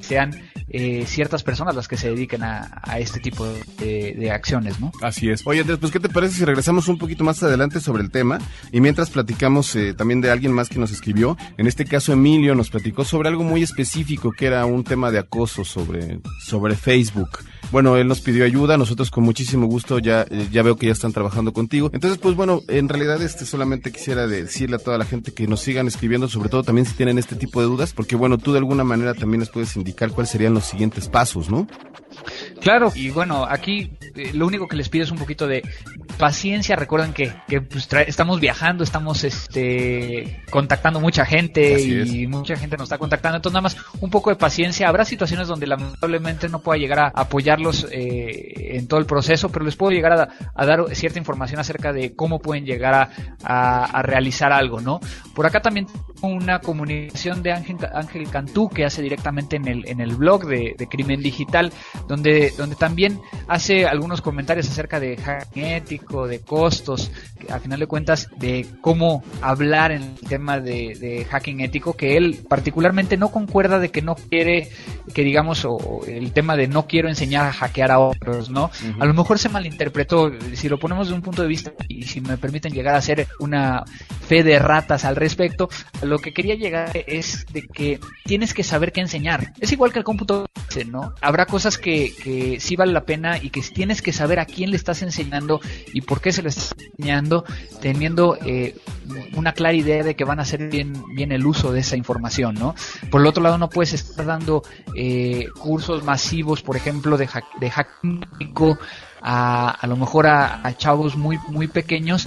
sean 0.00 0.30
eh, 0.68 1.04
ciertas 1.06 1.42
personas 1.42 1.74
las 1.74 1.88
que 1.88 1.96
se 1.96 2.10
dediquen 2.10 2.42
a, 2.42 2.82
este 2.98 3.20
tipo 3.20 3.46
de, 3.78 4.30
acciones, 4.30 4.80
¿no? 4.80 4.92
Así 5.02 5.28
es. 5.28 5.42
Oye, 5.46 5.60
Andrés, 5.60 5.78
pues, 5.78 5.92
¿qué 5.92 6.00
te 6.00 6.08
parece 6.08 6.36
si 6.36 6.44
regresamos 6.44 6.88
un 6.88 6.98
poquito 6.98 7.24
más 7.24 7.42
adelante 7.42 7.80
sobre 7.80 8.02
el 8.02 8.10
tema? 8.10 8.38
Y 8.70 8.80
mientras 8.80 9.10
platicamos 9.10 9.76
también 9.96 10.20
de 10.20 10.30
alguien 10.30 10.52
más 10.52 10.68
que 10.68 10.78
nos 10.78 10.92
escribió, 10.92 11.36
en 11.58 11.66
este 11.66 11.84
caso 11.90 12.12
Emilio 12.12 12.54
nos 12.54 12.70
platicó 12.70 13.04
sobre 13.04 13.28
algo 13.28 13.42
muy 13.42 13.64
específico 13.64 14.30
que 14.30 14.46
era 14.46 14.64
un 14.64 14.84
tema 14.84 15.10
de 15.10 15.18
acoso 15.18 15.64
sobre, 15.64 16.20
sobre 16.40 16.76
Facebook. 16.76 17.40
Bueno, 17.72 17.96
él 17.96 18.06
nos 18.06 18.20
pidió 18.20 18.44
ayuda, 18.44 18.76
nosotros 18.76 19.10
con 19.10 19.24
muchísimo 19.24 19.66
gusto 19.66 19.98
ya, 19.98 20.24
ya 20.50 20.62
veo 20.62 20.76
que 20.76 20.86
ya 20.86 20.92
están 20.92 21.12
trabajando 21.12 21.52
contigo. 21.52 21.90
Entonces, 21.92 22.18
pues 22.18 22.36
bueno, 22.36 22.62
en 22.68 22.88
realidad 22.88 23.20
este 23.20 23.44
solamente 23.44 23.90
quisiera 23.90 24.28
decirle 24.28 24.76
a 24.76 24.78
toda 24.78 24.98
la 24.98 25.04
gente 25.04 25.34
que 25.34 25.48
nos 25.48 25.60
sigan 25.60 25.88
escribiendo, 25.88 26.28
sobre 26.28 26.48
todo 26.48 26.62
también 26.62 26.86
si 26.86 26.94
tienen 26.94 27.18
este 27.18 27.34
tipo 27.34 27.60
de 27.60 27.66
dudas, 27.66 27.92
porque 27.92 28.14
bueno, 28.14 28.38
tú 28.38 28.52
de 28.52 28.58
alguna 28.58 28.84
manera 28.84 29.14
también 29.14 29.40
les 29.40 29.50
puedes 29.50 29.74
indicar 29.76 30.10
cuáles 30.10 30.30
serían 30.30 30.54
los 30.54 30.64
siguientes 30.64 31.08
pasos, 31.08 31.50
¿no? 31.50 31.66
Claro, 32.60 32.92
y 32.94 33.10
bueno, 33.10 33.46
aquí 33.48 33.92
eh, 34.14 34.32
lo 34.34 34.46
único 34.46 34.68
que 34.68 34.76
les 34.76 34.88
pido 34.88 35.04
es 35.04 35.10
un 35.10 35.18
poquito 35.18 35.46
de 35.46 35.62
paciencia. 36.18 36.76
Recuerden 36.76 37.12
que, 37.12 37.32
que 37.48 37.60
pues, 37.60 37.88
estamos 38.06 38.40
viajando, 38.40 38.84
estamos 38.84 39.24
este, 39.24 40.42
contactando 40.50 41.00
mucha 41.00 41.24
gente 41.24 41.80
y 41.80 42.26
mucha 42.26 42.56
gente 42.56 42.76
nos 42.76 42.84
está 42.84 42.98
contactando. 42.98 43.36
Entonces, 43.36 43.54
nada 43.54 43.62
más 43.62 43.76
un 44.00 44.10
poco 44.10 44.30
de 44.30 44.36
paciencia. 44.36 44.88
Habrá 44.88 45.04
situaciones 45.04 45.48
donde 45.48 45.66
lamentablemente 45.66 46.48
no 46.48 46.60
pueda 46.60 46.78
llegar 46.78 46.98
a 47.00 47.06
apoyarlos 47.14 47.86
eh, 47.90 48.76
en 48.76 48.86
todo 48.86 49.00
el 49.00 49.06
proceso, 49.06 49.48
pero 49.48 49.64
les 49.64 49.76
puedo 49.76 49.92
llegar 49.92 50.12
a, 50.12 50.66
dar 50.66 50.94
cierta 50.94 51.18
información 51.18 51.60
acerca 51.60 51.92
de 51.92 52.14
cómo 52.14 52.40
pueden 52.40 52.64
llegar 52.64 52.94
a, 52.94 53.84
a, 53.84 54.02
realizar 54.02 54.52
algo, 54.52 54.80
¿no? 54.80 55.00
Por 55.34 55.46
acá 55.46 55.60
también 55.60 55.86
una 56.22 56.60
comunicación 56.60 57.42
de 57.42 57.52
Ángel, 57.52 57.76
Ángel 57.94 58.28
Cantú 58.30 58.68
que 58.68 58.84
hace 58.84 59.02
directamente 59.02 59.56
en 59.56 59.66
el, 59.66 59.88
en 59.88 60.00
el 60.00 60.14
blog 60.14 60.46
de, 60.46 60.74
de 60.76 60.86
Crimen 60.86 61.22
Digital, 61.22 61.72
donde 62.08 62.52
donde, 62.56 62.76
también 62.76 63.20
hace 63.48 63.86
algunos 63.86 64.20
comentarios 64.20 64.68
acerca 64.68 65.00
de 65.00 65.16
hacking 65.16 65.64
ético, 65.64 66.26
de 66.26 66.40
costos, 66.40 67.10
a 67.48 67.58
final 67.58 67.80
de 67.80 67.86
cuentas, 67.86 68.28
de 68.36 68.66
cómo 68.80 69.22
hablar 69.40 69.92
en 69.92 70.02
el 70.02 70.28
tema 70.28 70.60
de, 70.60 71.26
hacking 71.30 71.60
ético, 71.60 71.94
que 71.94 72.16
él 72.16 72.44
particularmente 72.48 73.16
no 73.16 73.30
concuerda 73.30 73.78
de 73.78 73.90
que 73.90 74.02
no 74.02 74.14
quiere, 74.14 74.70
que 75.14 75.22
digamos, 75.22 75.64
o 75.64 76.00
el 76.06 76.32
tema 76.32 76.56
de 76.56 76.68
no 76.68 76.86
quiero 76.86 77.08
enseñar 77.08 77.46
a 77.46 77.52
hackear 77.52 77.90
a 77.90 77.98
otros, 77.98 78.50
¿no? 78.50 78.70
A 78.98 79.04
lo 79.04 79.14
mejor 79.14 79.38
se 79.38 79.48
malinterpretó, 79.48 80.30
si 80.54 80.68
lo 80.68 80.78
ponemos 80.78 81.08
de 81.08 81.14
un 81.14 81.22
punto 81.22 81.42
de 81.42 81.48
vista, 81.48 81.72
y 81.88 82.04
si 82.04 82.20
me 82.20 82.36
permiten 82.36 82.72
llegar 82.72 82.94
a 82.94 82.98
hacer 82.98 83.26
una 83.38 83.84
fe 84.26 84.42
de 84.42 84.58
ratas 84.58 85.04
al 85.04 85.16
respecto, 85.16 85.68
lo 86.02 86.18
que 86.18 86.32
quería 86.32 86.54
llegar 86.54 86.90
es 87.06 87.46
de 87.52 87.62
que 87.62 88.00
tienes 88.24 88.54
que 88.54 88.62
saber 88.62 88.92
qué 88.92 89.00
enseñar. 89.00 89.52
Es 89.60 89.72
igual 89.72 89.92
que 89.92 89.98
el 89.98 90.04
cómputo, 90.04 90.46
¿no? 90.86 91.14
Habrá 91.20 91.46
cosas 91.46 91.78
que 91.78 91.89
que 91.90 92.58
sí 92.60 92.76
vale 92.76 92.92
la 92.92 93.04
pena 93.04 93.38
y 93.38 93.50
que 93.50 93.60
tienes 93.62 94.02
que 94.02 94.12
saber 94.12 94.38
a 94.40 94.46
quién 94.46 94.70
le 94.70 94.76
estás 94.76 95.02
enseñando 95.02 95.60
y 95.92 96.00
por 96.02 96.20
qué 96.20 96.32
se 96.32 96.42
lo 96.42 96.48
estás 96.48 96.74
enseñando, 96.78 97.44
teniendo 97.80 98.36
eh, 98.44 98.76
una 99.34 99.52
clara 99.52 99.74
idea 99.74 100.02
de 100.02 100.14
que 100.14 100.24
van 100.24 100.38
a 100.38 100.42
hacer 100.42 100.68
bien, 100.68 100.92
bien 101.14 101.32
el 101.32 101.46
uso 101.46 101.72
de 101.72 101.80
esa 101.80 101.96
información, 101.96 102.54
¿no? 102.54 102.74
Por 103.10 103.20
el 103.20 103.26
otro 103.26 103.42
lado, 103.42 103.58
no 103.58 103.68
puedes 103.68 103.92
estar 103.92 104.26
dando 104.26 104.62
eh, 104.94 105.48
cursos 105.58 106.04
masivos, 106.04 106.62
por 106.62 106.76
ejemplo, 106.76 107.16
de, 107.16 107.28
de 107.60 107.70
hacking 107.70 108.24
a, 109.22 109.70
a 109.70 109.86
lo 109.86 109.96
mejor 109.96 110.26
a, 110.26 110.66
a, 110.66 110.76
chavos 110.76 111.16
muy, 111.16 111.38
muy 111.48 111.68
pequeños 111.68 112.26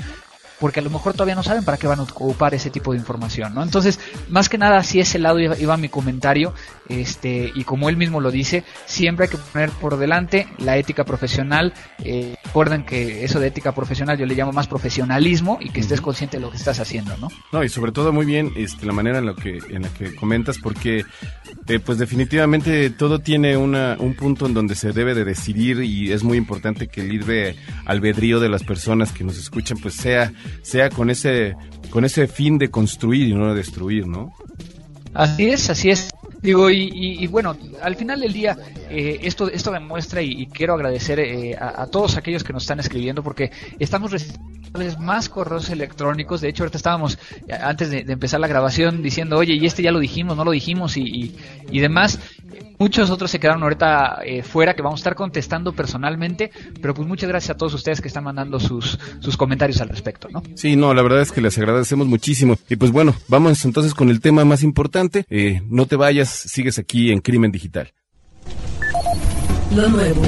porque 0.63 0.79
a 0.79 0.83
lo 0.83 0.89
mejor 0.89 1.11
todavía 1.11 1.35
no 1.35 1.43
saben 1.43 1.65
para 1.65 1.77
qué 1.77 1.87
van 1.87 1.99
a 1.99 2.03
ocupar 2.03 2.53
ese 2.53 2.69
tipo 2.69 2.93
de 2.93 2.97
información, 2.97 3.53
¿no? 3.53 3.63
Entonces, 3.63 3.99
más 4.29 4.47
que 4.47 4.57
nada, 4.57 4.81
si 4.81 5.01
ese 5.01 5.19
lado 5.19 5.37
iba, 5.37 5.75
mi 5.75 5.89
comentario, 5.89 6.53
este, 6.87 7.51
y 7.53 7.65
como 7.65 7.89
él 7.89 7.97
mismo 7.97 8.21
lo 8.21 8.31
dice, 8.31 8.63
siempre 8.85 9.25
hay 9.25 9.31
que 9.31 9.37
poner 9.37 9.71
por 9.71 9.97
delante 9.97 10.47
la 10.59 10.77
ética 10.77 11.03
profesional. 11.03 11.73
Eh, 12.05 12.35
recuerden 12.45 12.85
que 12.85 13.25
eso 13.25 13.41
de 13.41 13.47
ética 13.47 13.73
profesional 13.73 14.17
yo 14.17 14.25
le 14.25 14.35
llamo 14.35 14.53
más 14.53 14.69
profesionalismo 14.69 15.57
y 15.59 15.69
que 15.69 15.81
estés 15.81 15.99
consciente 15.99 16.37
de 16.37 16.41
lo 16.41 16.49
que 16.49 16.55
estás 16.55 16.79
haciendo, 16.79 17.17
¿no? 17.17 17.27
No, 17.51 17.61
y 17.61 17.67
sobre 17.67 17.91
todo 17.91 18.13
muy 18.13 18.25
bien 18.25 18.53
este, 18.55 18.85
la 18.85 18.93
manera 18.93 19.17
en, 19.17 19.25
lo 19.25 19.35
que, 19.35 19.57
en 19.69 19.81
la 19.81 19.89
que 19.89 20.15
comentas, 20.15 20.59
porque 20.59 21.03
eh, 21.67 21.79
pues 21.79 21.97
definitivamente 21.97 22.89
todo 22.89 23.19
tiene 23.19 23.57
una, 23.57 23.97
un 23.99 24.15
punto 24.15 24.45
en 24.45 24.53
donde 24.53 24.75
se 24.75 24.93
debe 24.93 25.13
de 25.13 25.25
decidir 25.25 25.83
y 25.83 26.13
es 26.13 26.23
muy 26.23 26.37
importante 26.37 26.87
que 26.87 27.01
el 27.01 27.09
libre 27.09 27.57
albedrío 27.85 28.39
de 28.39 28.47
las 28.47 28.63
personas 28.63 29.11
que 29.11 29.25
nos 29.25 29.37
escuchan 29.37 29.77
pues 29.77 29.95
sea 29.95 30.31
sea 30.61 30.89
con 30.89 31.09
ese, 31.09 31.55
con 31.89 32.05
ese 32.05 32.27
fin 32.27 32.57
de 32.57 32.69
construir 32.69 33.29
y 33.29 33.33
no 33.33 33.49
de 33.49 33.55
destruir, 33.55 34.07
¿no? 34.07 34.33
Así 35.13 35.49
es, 35.49 35.69
así 35.69 35.89
es. 35.89 36.09
Digo, 36.41 36.69
y, 36.69 37.25
bueno, 37.27 37.55
al 37.81 37.95
final 37.95 38.19
del 38.19 38.33
día, 38.33 38.57
eh, 38.89 39.19
esto, 39.23 39.49
esto 39.49 39.71
demuestra 39.71 40.21
y, 40.21 40.47
quiero 40.47 40.73
agradecer 40.73 41.19
eh, 41.21 41.55
a, 41.57 41.87
todos 41.87 42.17
aquellos 42.17 42.43
que 42.43 42.51
nos 42.51 42.63
están 42.63 42.81
escribiendo 42.81 43.23
porque 43.23 43.49
estamos 43.79 44.11
recibiendo 44.11 44.53
más 44.99 45.29
correos 45.29 45.69
electrónicos. 45.69 46.41
De 46.41 46.49
hecho, 46.49 46.63
ahorita 46.63 46.77
estábamos, 46.77 47.17
eh, 47.47 47.53
antes 47.53 47.91
de, 47.91 47.99
empezar 47.99 48.41
la 48.41 48.47
grabación, 48.47 49.01
diciendo, 49.01 49.37
oye, 49.37 49.53
y 49.53 49.65
este 49.65 49.83
ya 49.83 49.91
lo 49.91 49.99
dijimos, 49.99 50.35
no 50.35 50.43
lo 50.43 50.51
dijimos 50.51 50.97
y, 50.97 51.33
y, 51.71 51.79
demás. 51.79 52.19
Muchos 52.79 53.09
otros 53.09 53.31
se 53.31 53.39
quedaron 53.39 53.63
ahorita 53.63 54.21
fuera 54.43 54.73
que 54.75 54.81
vamos 54.81 54.99
a 54.99 55.01
estar 55.01 55.15
contestando 55.15 55.73
personalmente, 55.73 56.51
pero 56.81 56.93
pues 56.93 57.07
muchas 57.07 57.29
gracias 57.29 57.51
a 57.51 57.57
todos 57.57 57.73
ustedes 57.73 58.01
que 58.01 58.07
están 58.07 58.23
mandando 58.23 58.59
sus, 58.59 58.99
sus 59.19 59.37
comentarios 59.37 59.81
al 59.81 59.89
respecto, 59.89 60.27
¿no? 60.29 60.43
Sí, 60.55 60.75
no, 60.75 60.93
la 60.93 61.01
verdad 61.01 61.21
es 61.21 61.31
que 61.31 61.41
les 61.41 61.57
agradecemos 61.57 62.07
muchísimo. 62.07 62.57
Y 62.69 62.75
pues 62.75 62.91
bueno, 62.91 63.15
vamos 63.27 63.63
entonces 63.65 63.93
con 63.93 64.09
el 64.09 64.21
tema 64.21 64.45
más 64.45 64.63
importante. 64.63 65.25
no 65.69 65.85
te 65.85 65.95
vayas 65.95 66.29
sigues 66.29 66.79
aquí 66.79 67.11
en 67.11 67.19
Crimen 67.19 67.51
Digital. 67.51 67.93
Lo 69.75 69.89
nuevo. 69.89 70.21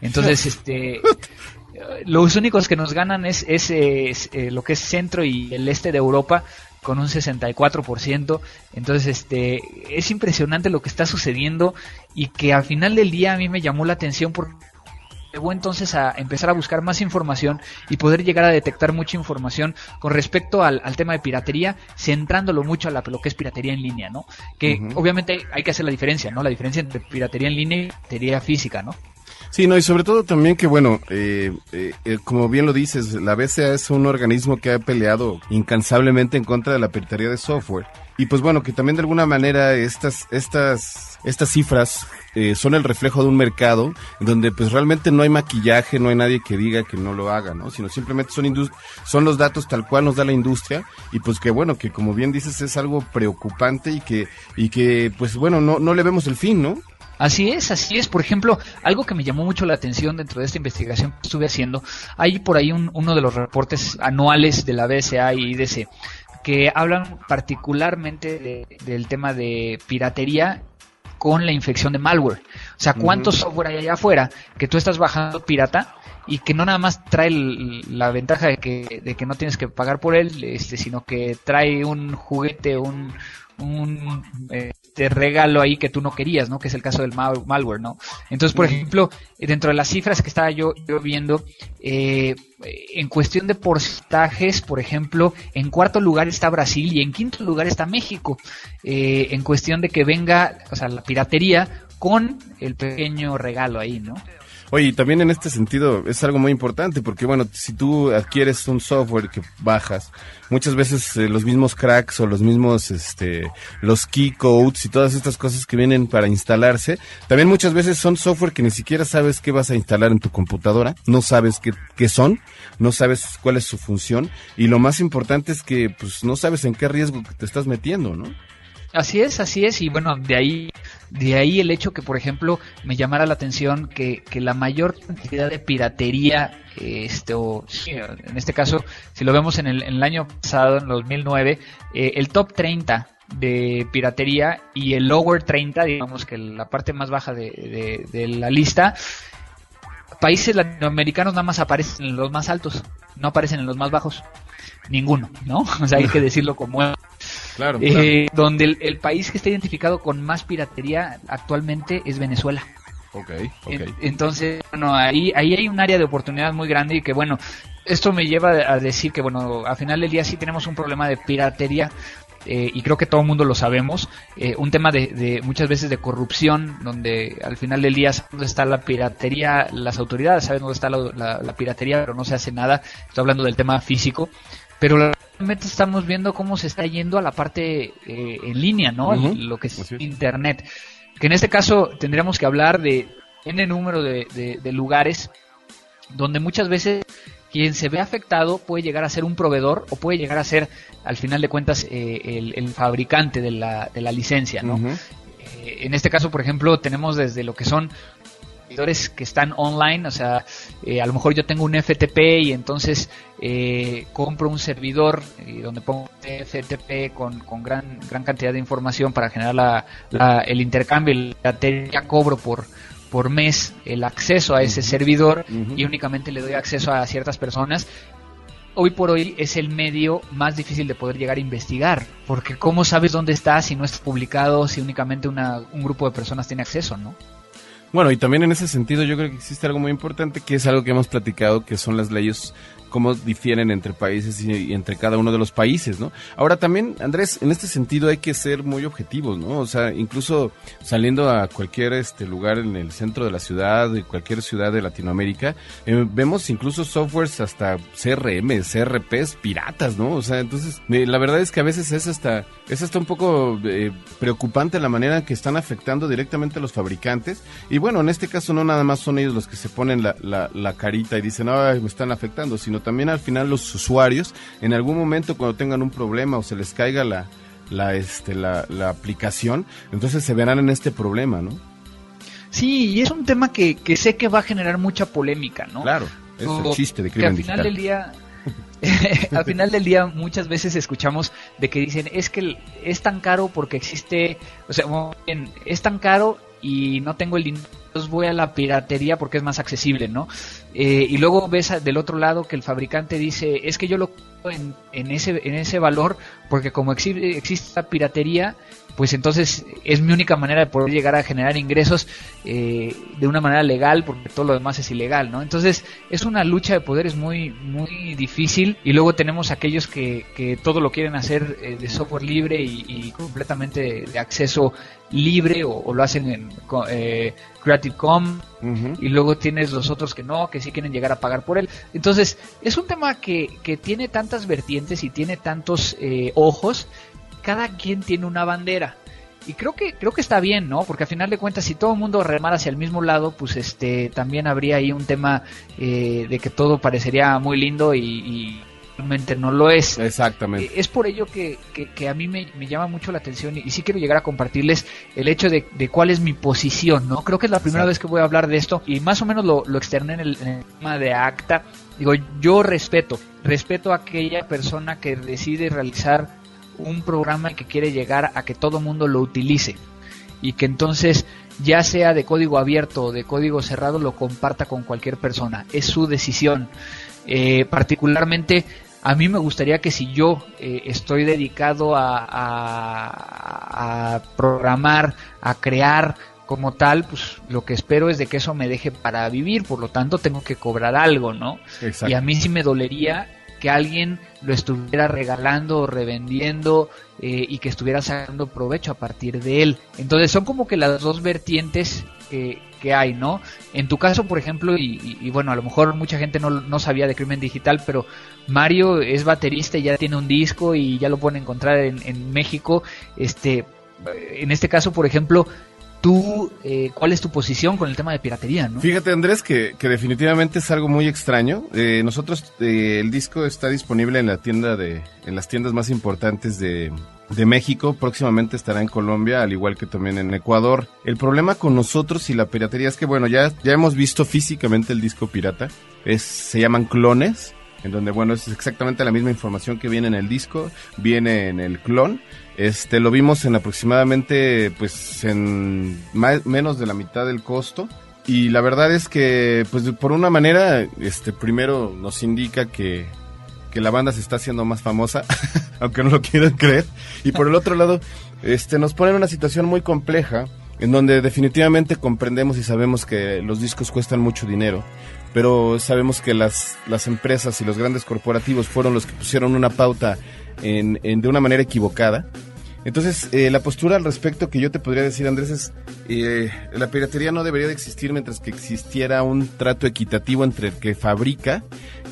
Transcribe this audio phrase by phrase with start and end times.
[0.01, 1.01] Entonces, este
[2.05, 4.13] los únicos que nos ganan es, eh,
[4.51, 6.43] lo que es centro y el este de Europa
[6.81, 8.39] con un 64%.
[8.73, 11.73] Entonces, este, es impresionante lo que está sucediendo
[12.13, 14.53] y que al final del día a mí me llamó la atención porque
[15.33, 19.75] llegó entonces a empezar a buscar más información y poder llegar a detectar mucha información
[19.99, 23.81] con respecto al, tema de piratería, centrándolo mucho a la, lo que es piratería en
[23.81, 24.25] línea, ¿no?
[24.57, 26.41] Que obviamente hay que hacer la diferencia, ¿no?
[26.41, 28.95] La diferencia entre piratería en línea y piratería física, ¿no?
[29.55, 33.13] Sí, no, y sobre todo también que, bueno, eh, eh, eh, como bien lo dices,
[33.13, 37.37] la BCA es un organismo que ha peleado incansablemente en contra de la piratería de
[37.37, 37.87] software.
[38.17, 42.05] Y pues bueno, que también de alguna manera estas, estas, estas cifras
[42.55, 46.41] son el reflejo de un mercado donde pues realmente no hay maquillaje, no hay nadie
[46.45, 47.71] que diga que no lo haga, ¿no?
[47.71, 48.69] Sino simplemente son,
[49.05, 52.13] son los datos tal cual nos da la industria y pues que bueno, que como
[52.13, 56.27] bien dices es algo preocupante y que, y que pues bueno, no, no le vemos
[56.27, 56.77] el fin, ¿no?
[57.17, 58.07] Así es, así es.
[58.07, 61.45] Por ejemplo, algo que me llamó mucho la atención dentro de esta investigación que estuve
[61.45, 61.83] haciendo,
[62.17, 65.87] hay por ahí uno de los reportes anuales de la BSA y IDC
[66.43, 70.61] que hablan particularmente del tema de piratería
[71.17, 72.37] con la infección de malware.
[72.37, 75.95] O sea, cuánto software hay allá afuera que tú estás bajando pirata
[76.27, 79.67] y que no nada más trae la ventaja de que, de que no tienes que
[79.67, 83.11] pagar por él, este, sino que trae un juguete, un,
[83.59, 86.59] un este, regalo ahí que tú no querías, ¿no?
[86.59, 87.97] Que es el caso del malware, ¿no?
[88.29, 91.43] Entonces, por ejemplo, dentro de las cifras que estaba yo, viendo,
[91.79, 97.43] eh, en cuestión de porcentajes, por ejemplo, en cuarto lugar está Brasil y en quinto
[97.43, 98.37] lugar está México.
[98.83, 103.99] Eh, en cuestión de que venga, o sea, la piratería con el pequeño regalo ahí,
[103.99, 104.15] ¿no?
[104.71, 108.67] Oye, y también en este sentido es algo muy importante porque, bueno, si tú adquieres
[108.67, 110.11] un software que bajas,
[110.49, 115.13] muchas veces eh, los mismos cracks o los mismos, este, los key codes y todas
[115.13, 119.39] estas cosas que vienen para instalarse, también muchas veces son software que ni siquiera sabes
[119.39, 122.39] qué vas a instalar en tu computadora, no sabes qué, qué son,
[122.79, 126.65] no sabes cuál es su función y lo más importante es que, pues, no sabes
[126.65, 128.25] en qué riesgo te estás metiendo, ¿no?
[128.95, 130.69] Así es, así es, y bueno, de ahí,
[131.09, 134.99] de ahí el hecho que, por ejemplo, me llamara la atención que, que la mayor
[134.99, 138.83] cantidad de piratería, este, en este caso,
[139.13, 141.59] si lo vemos en el, en el año pasado, en 2009,
[141.93, 143.07] eh, el top 30
[143.37, 148.49] de piratería y el lower 30, digamos que la parte más baja de, de la
[148.49, 148.95] lista,
[150.19, 152.83] países latinoamericanos nada más aparecen en los más altos,
[153.15, 154.23] no aparecen en los más bajos.
[154.89, 155.59] Ninguno, ¿no?
[155.81, 156.81] O sea, hay que decirlo como
[157.55, 162.63] Claro, eh, Donde el, país que está identificado con más piratería actualmente es Venezuela.
[163.13, 163.93] Okay, okay.
[164.01, 167.39] entonces, bueno, ahí, ahí hay un área de oportunidad muy grande y que, bueno,
[167.85, 171.07] esto me lleva a decir que, bueno, al final del día sí tenemos un problema
[171.07, 171.89] de piratería,
[172.45, 174.07] eh, y creo que todo el mundo lo sabemos,
[174.37, 178.45] eh, un tema de, muchas veces de corrupción, donde al final del día saben dónde
[178.45, 182.81] está la piratería, las autoridades saben dónde está la, piratería, pero no se hace nada.
[183.07, 184.29] Estoy hablando del tema físico,
[184.79, 189.15] pero realmente estamos viendo cómo se está yendo a la parte eh, en línea, ¿no?
[189.15, 190.65] Lo que es Internet.
[191.19, 193.07] Que en este caso tendríamos que hablar de
[193.45, 195.29] n número de, de, lugares
[196.09, 197.05] donde muchas veces
[197.51, 200.67] quien se ve afectado puede llegar a ser un proveedor o puede llegar a ser,
[201.03, 204.77] al final de cuentas, eh, el, fabricante de la, de la licencia, ¿no?
[205.63, 207.91] Eh, en este caso, por ejemplo, tenemos desde lo que son
[208.75, 210.45] servidores que están online, o sea,
[210.83, 213.09] eh, a lo mejor yo tengo un FTP y entonces
[213.41, 215.23] eh, compro un servidor
[215.61, 221.13] donde pongo FTP con, con, gran, gran cantidad de información para generar la, el intercambio
[221.13, 221.35] y
[221.91, 222.65] ya cobro por,
[223.09, 227.87] por mes el acceso a ese servidor y únicamente le doy acceso a ciertas personas.
[228.77, 232.83] Hoy por hoy es el medio más difícil de poder llegar a investigar, porque ¿cómo
[232.83, 236.63] sabes dónde está si no está publicado, si únicamente una, un grupo de personas tiene
[236.63, 237.15] acceso, ¿no?
[237.91, 240.67] Bueno, y también en ese sentido yo creo que existe algo muy importante, que es
[240.67, 242.53] algo que hemos platicado, que son las leyes
[242.89, 246.11] cómo difieren entre países y, entre cada uno de los países, ¿no?
[246.35, 249.59] Ahora también, Andrés, en este sentido hay que ser muy objetivos, ¿no?
[249.59, 250.51] O sea, incluso
[250.81, 254.81] saliendo a cualquier este lugar en el centro de la ciudad, de cualquier ciudad de
[254.81, 260.11] Latinoamérica, eh, vemos incluso softwares hasta CRM, CRPs piratas, ¿no?
[260.11, 263.05] O sea, entonces, eh, la verdad es que a veces es hasta, es hasta un
[263.05, 267.43] poco eh, preocupante la manera en que están afectando directamente a los fabricantes.
[267.69, 270.15] Y bueno, en este caso no nada más son ellos los que se ponen la,
[270.21, 274.33] la, la carita y dicen, ay, me están afectando, sino también al final los usuarios,
[274.61, 277.25] en algún momento cuando tengan un problema o se les caiga la,
[277.69, 281.51] la, este, la, la aplicación, entonces se verán en este problema, ¿no?
[282.49, 285.81] Sí, y es un tema que, que sé que va a generar mucha polémica, ¿no?
[285.81, 286.07] Claro,
[286.39, 288.11] es el chiste de crimen al final del día
[289.31, 293.49] al final del día muchas veces escuchamos de que dicen es que es tan caro
[293.53, 294.85] porque existe, o sea,
[295.65, 297.65] es tan caro y no tengo el dinero,
[297.95, 300.27] entonces voy a la piratería porque es más accesible, ¿no?
[300.73, 304.11] Eh, y luego ves del otro lado que el fabricante dice, es que yo lo
[304.43, 306.17] en, en ese en ese valor
[306.49, 308.55] porque como existe, existe la piratería,
[308.95, 312.07] pues entonces es mi única manera de poder llegar a generar ingresos
[312.45, 315.41] eh, de una manera legal, porque todo lo demás es ilegal, ¿no?
[315.41, 320.57] Entonces es una lucha de poderes muy, muy difícil y luego tenemos aquellos que, que
[320.57, 324.73] todo lo quieren hacer eh, de software libre y, completamente de acceso
[325.11, 326.49] libre o, lo hacen en
[326.89, 327.33] eh,
[327.63, 328.39] Creative Com
[328.99, 331.69] y luego tienes los otros que no, que sí quieren llegar a pagar por él.
[331.93, 336.87] Entonces es un tema que, que tiene tantas vertientes y tiene tantos eh, ojos
[337.45, 338.95] cada quien tiene una bandera.
[339.47, 340.83] Y creo que creo que está bien, ¿no?
[340.83, 343.55] Porque al final de cuentas, si todo el mundo remara hacia el mismo lado, pues
[343.55, 345.43] este también habría ahí un tema
[345.77, 348.59] eh, de que todo parecería muy lindo y,
[348.97, 349.99] realmente no lo es.
[349.99, 350.67] Exactamente.
[350.67, 353.83] Eh, es por ello que, que, a mí me, llama mucho la atención y, sí
[353.83, 357.17] quiero llegar a compartirles el hecho de, cuál es mi posición, ¿no?
[357.17, 359.25] Creo que es la primera vez que voy a hablar de esto y más o
[359.27, 361.63] menos lo, lo externé en el, en el tema de ACTA.
[361.99, 366.44] Digo, yo respeto, respeto a aquella persona que decide realizar
[366.77, 369.75] un programa que quiere llegar a que todo mundo lo utilice
[370.41, 371.25] y que entonces
[371.63, 375.65] ya sea de código abierto o de código cerrado lo comparta con cualquier persona.
[375.71, 376.69] Es su decisión.
[377.25, 378.65] Eh, particularmente
[379.05, 382.25] a mí me gustaría que si yo eh, estoy dedicado a,
[384.15, 386.15] a, programar, a crear
[386.47, 389.79] como tal, pues lo que espero es de que eso me deje para vivir, por
[389.79, 391.59] lo tanto tengo que cobrar algo, ¿no?
[392.07, 397.57] Y a mí sí me dolería que alguien lo estuviera regalando o revendiendo eh, y
[397.59, 399.77] que estuviera sacando provecho a partir de él.
[399.97, 403.41] Entonces son como que las dos vertientes que, hay, ¿no?
[403.73, 407.07] En tu caso, por ejemplo, y, bueno, a lo mejor mucha gente no, no, sabía
[407.07, 408.05] de Crimen Digital, pero
[408.47, 412.31] Mario es baterista y ya tiene un disco y ya lo pueden encontrar en, en
[412.31, 412.83] México.
[413.17, 413.65] Este,
[414.05, 415.47] en este caso, por ejemplo,
[416.05, 418.69] tú, eh, ¿cuál es tu posición con el tema de piratería?
[418.69, 418.79] ¿no?
[418.79, 421.63] Fíjate, Andrés, que, definitivamente es algo muy extraño.
[421.73, 425.89] Eh, nosotros, eh, el disco está disponible en la tienda de, en las tiendas más
[425.89, 426.93] importantes de,
[427.29, 430.87] de México, próximamente estará en Colombia, al igual que también en Ecuador.
[431.05, 434.93] El problema con nosotros y la piratería es que, bueno, ya, ya hemos visto físicamente
[434.93, 435.69] el disco pirata.
[436.05, 440.15] Es, se llaman clones en donde bueno es exactamente la misma información que viene en
[440.15, 442.19] el disco, viene en el clon.
[442.57, 447.87] Este lo vimos en aproximadamente pues en menos de la mitad del costo.
[448.25, 453.05] Y la verdad es que pues por una manera este primero nos indica que
[453.69, 455.23] que la banda se está haciendo más famosa,
[455.79, 456.85] aunque no lo quieran creer,
[457.25, 457.99] y por el otro lado
[458.41, 460.45] este nos pone en una situación muy compleja
[460.79, 464.83] en donde definitivamente comprendemos y sabemos que los discos cuestan mucho dinero,
[465.35, 469.69] pero sabemos que las, las empresas y los grandes corporativos fueron los que pusieron una
[469.69, 470.17] pauta
[470.63, 472.29] en, de una manera equivocada.
[472.85, 475.73] Entonces, eh, la postura al respecto que yo te podría decir, Andrés, es
[476.07, 480.73] eh, la piratería no debería de existir mientras que existiera un trato equitativo entre el
[480.75, 481.65] que fabrica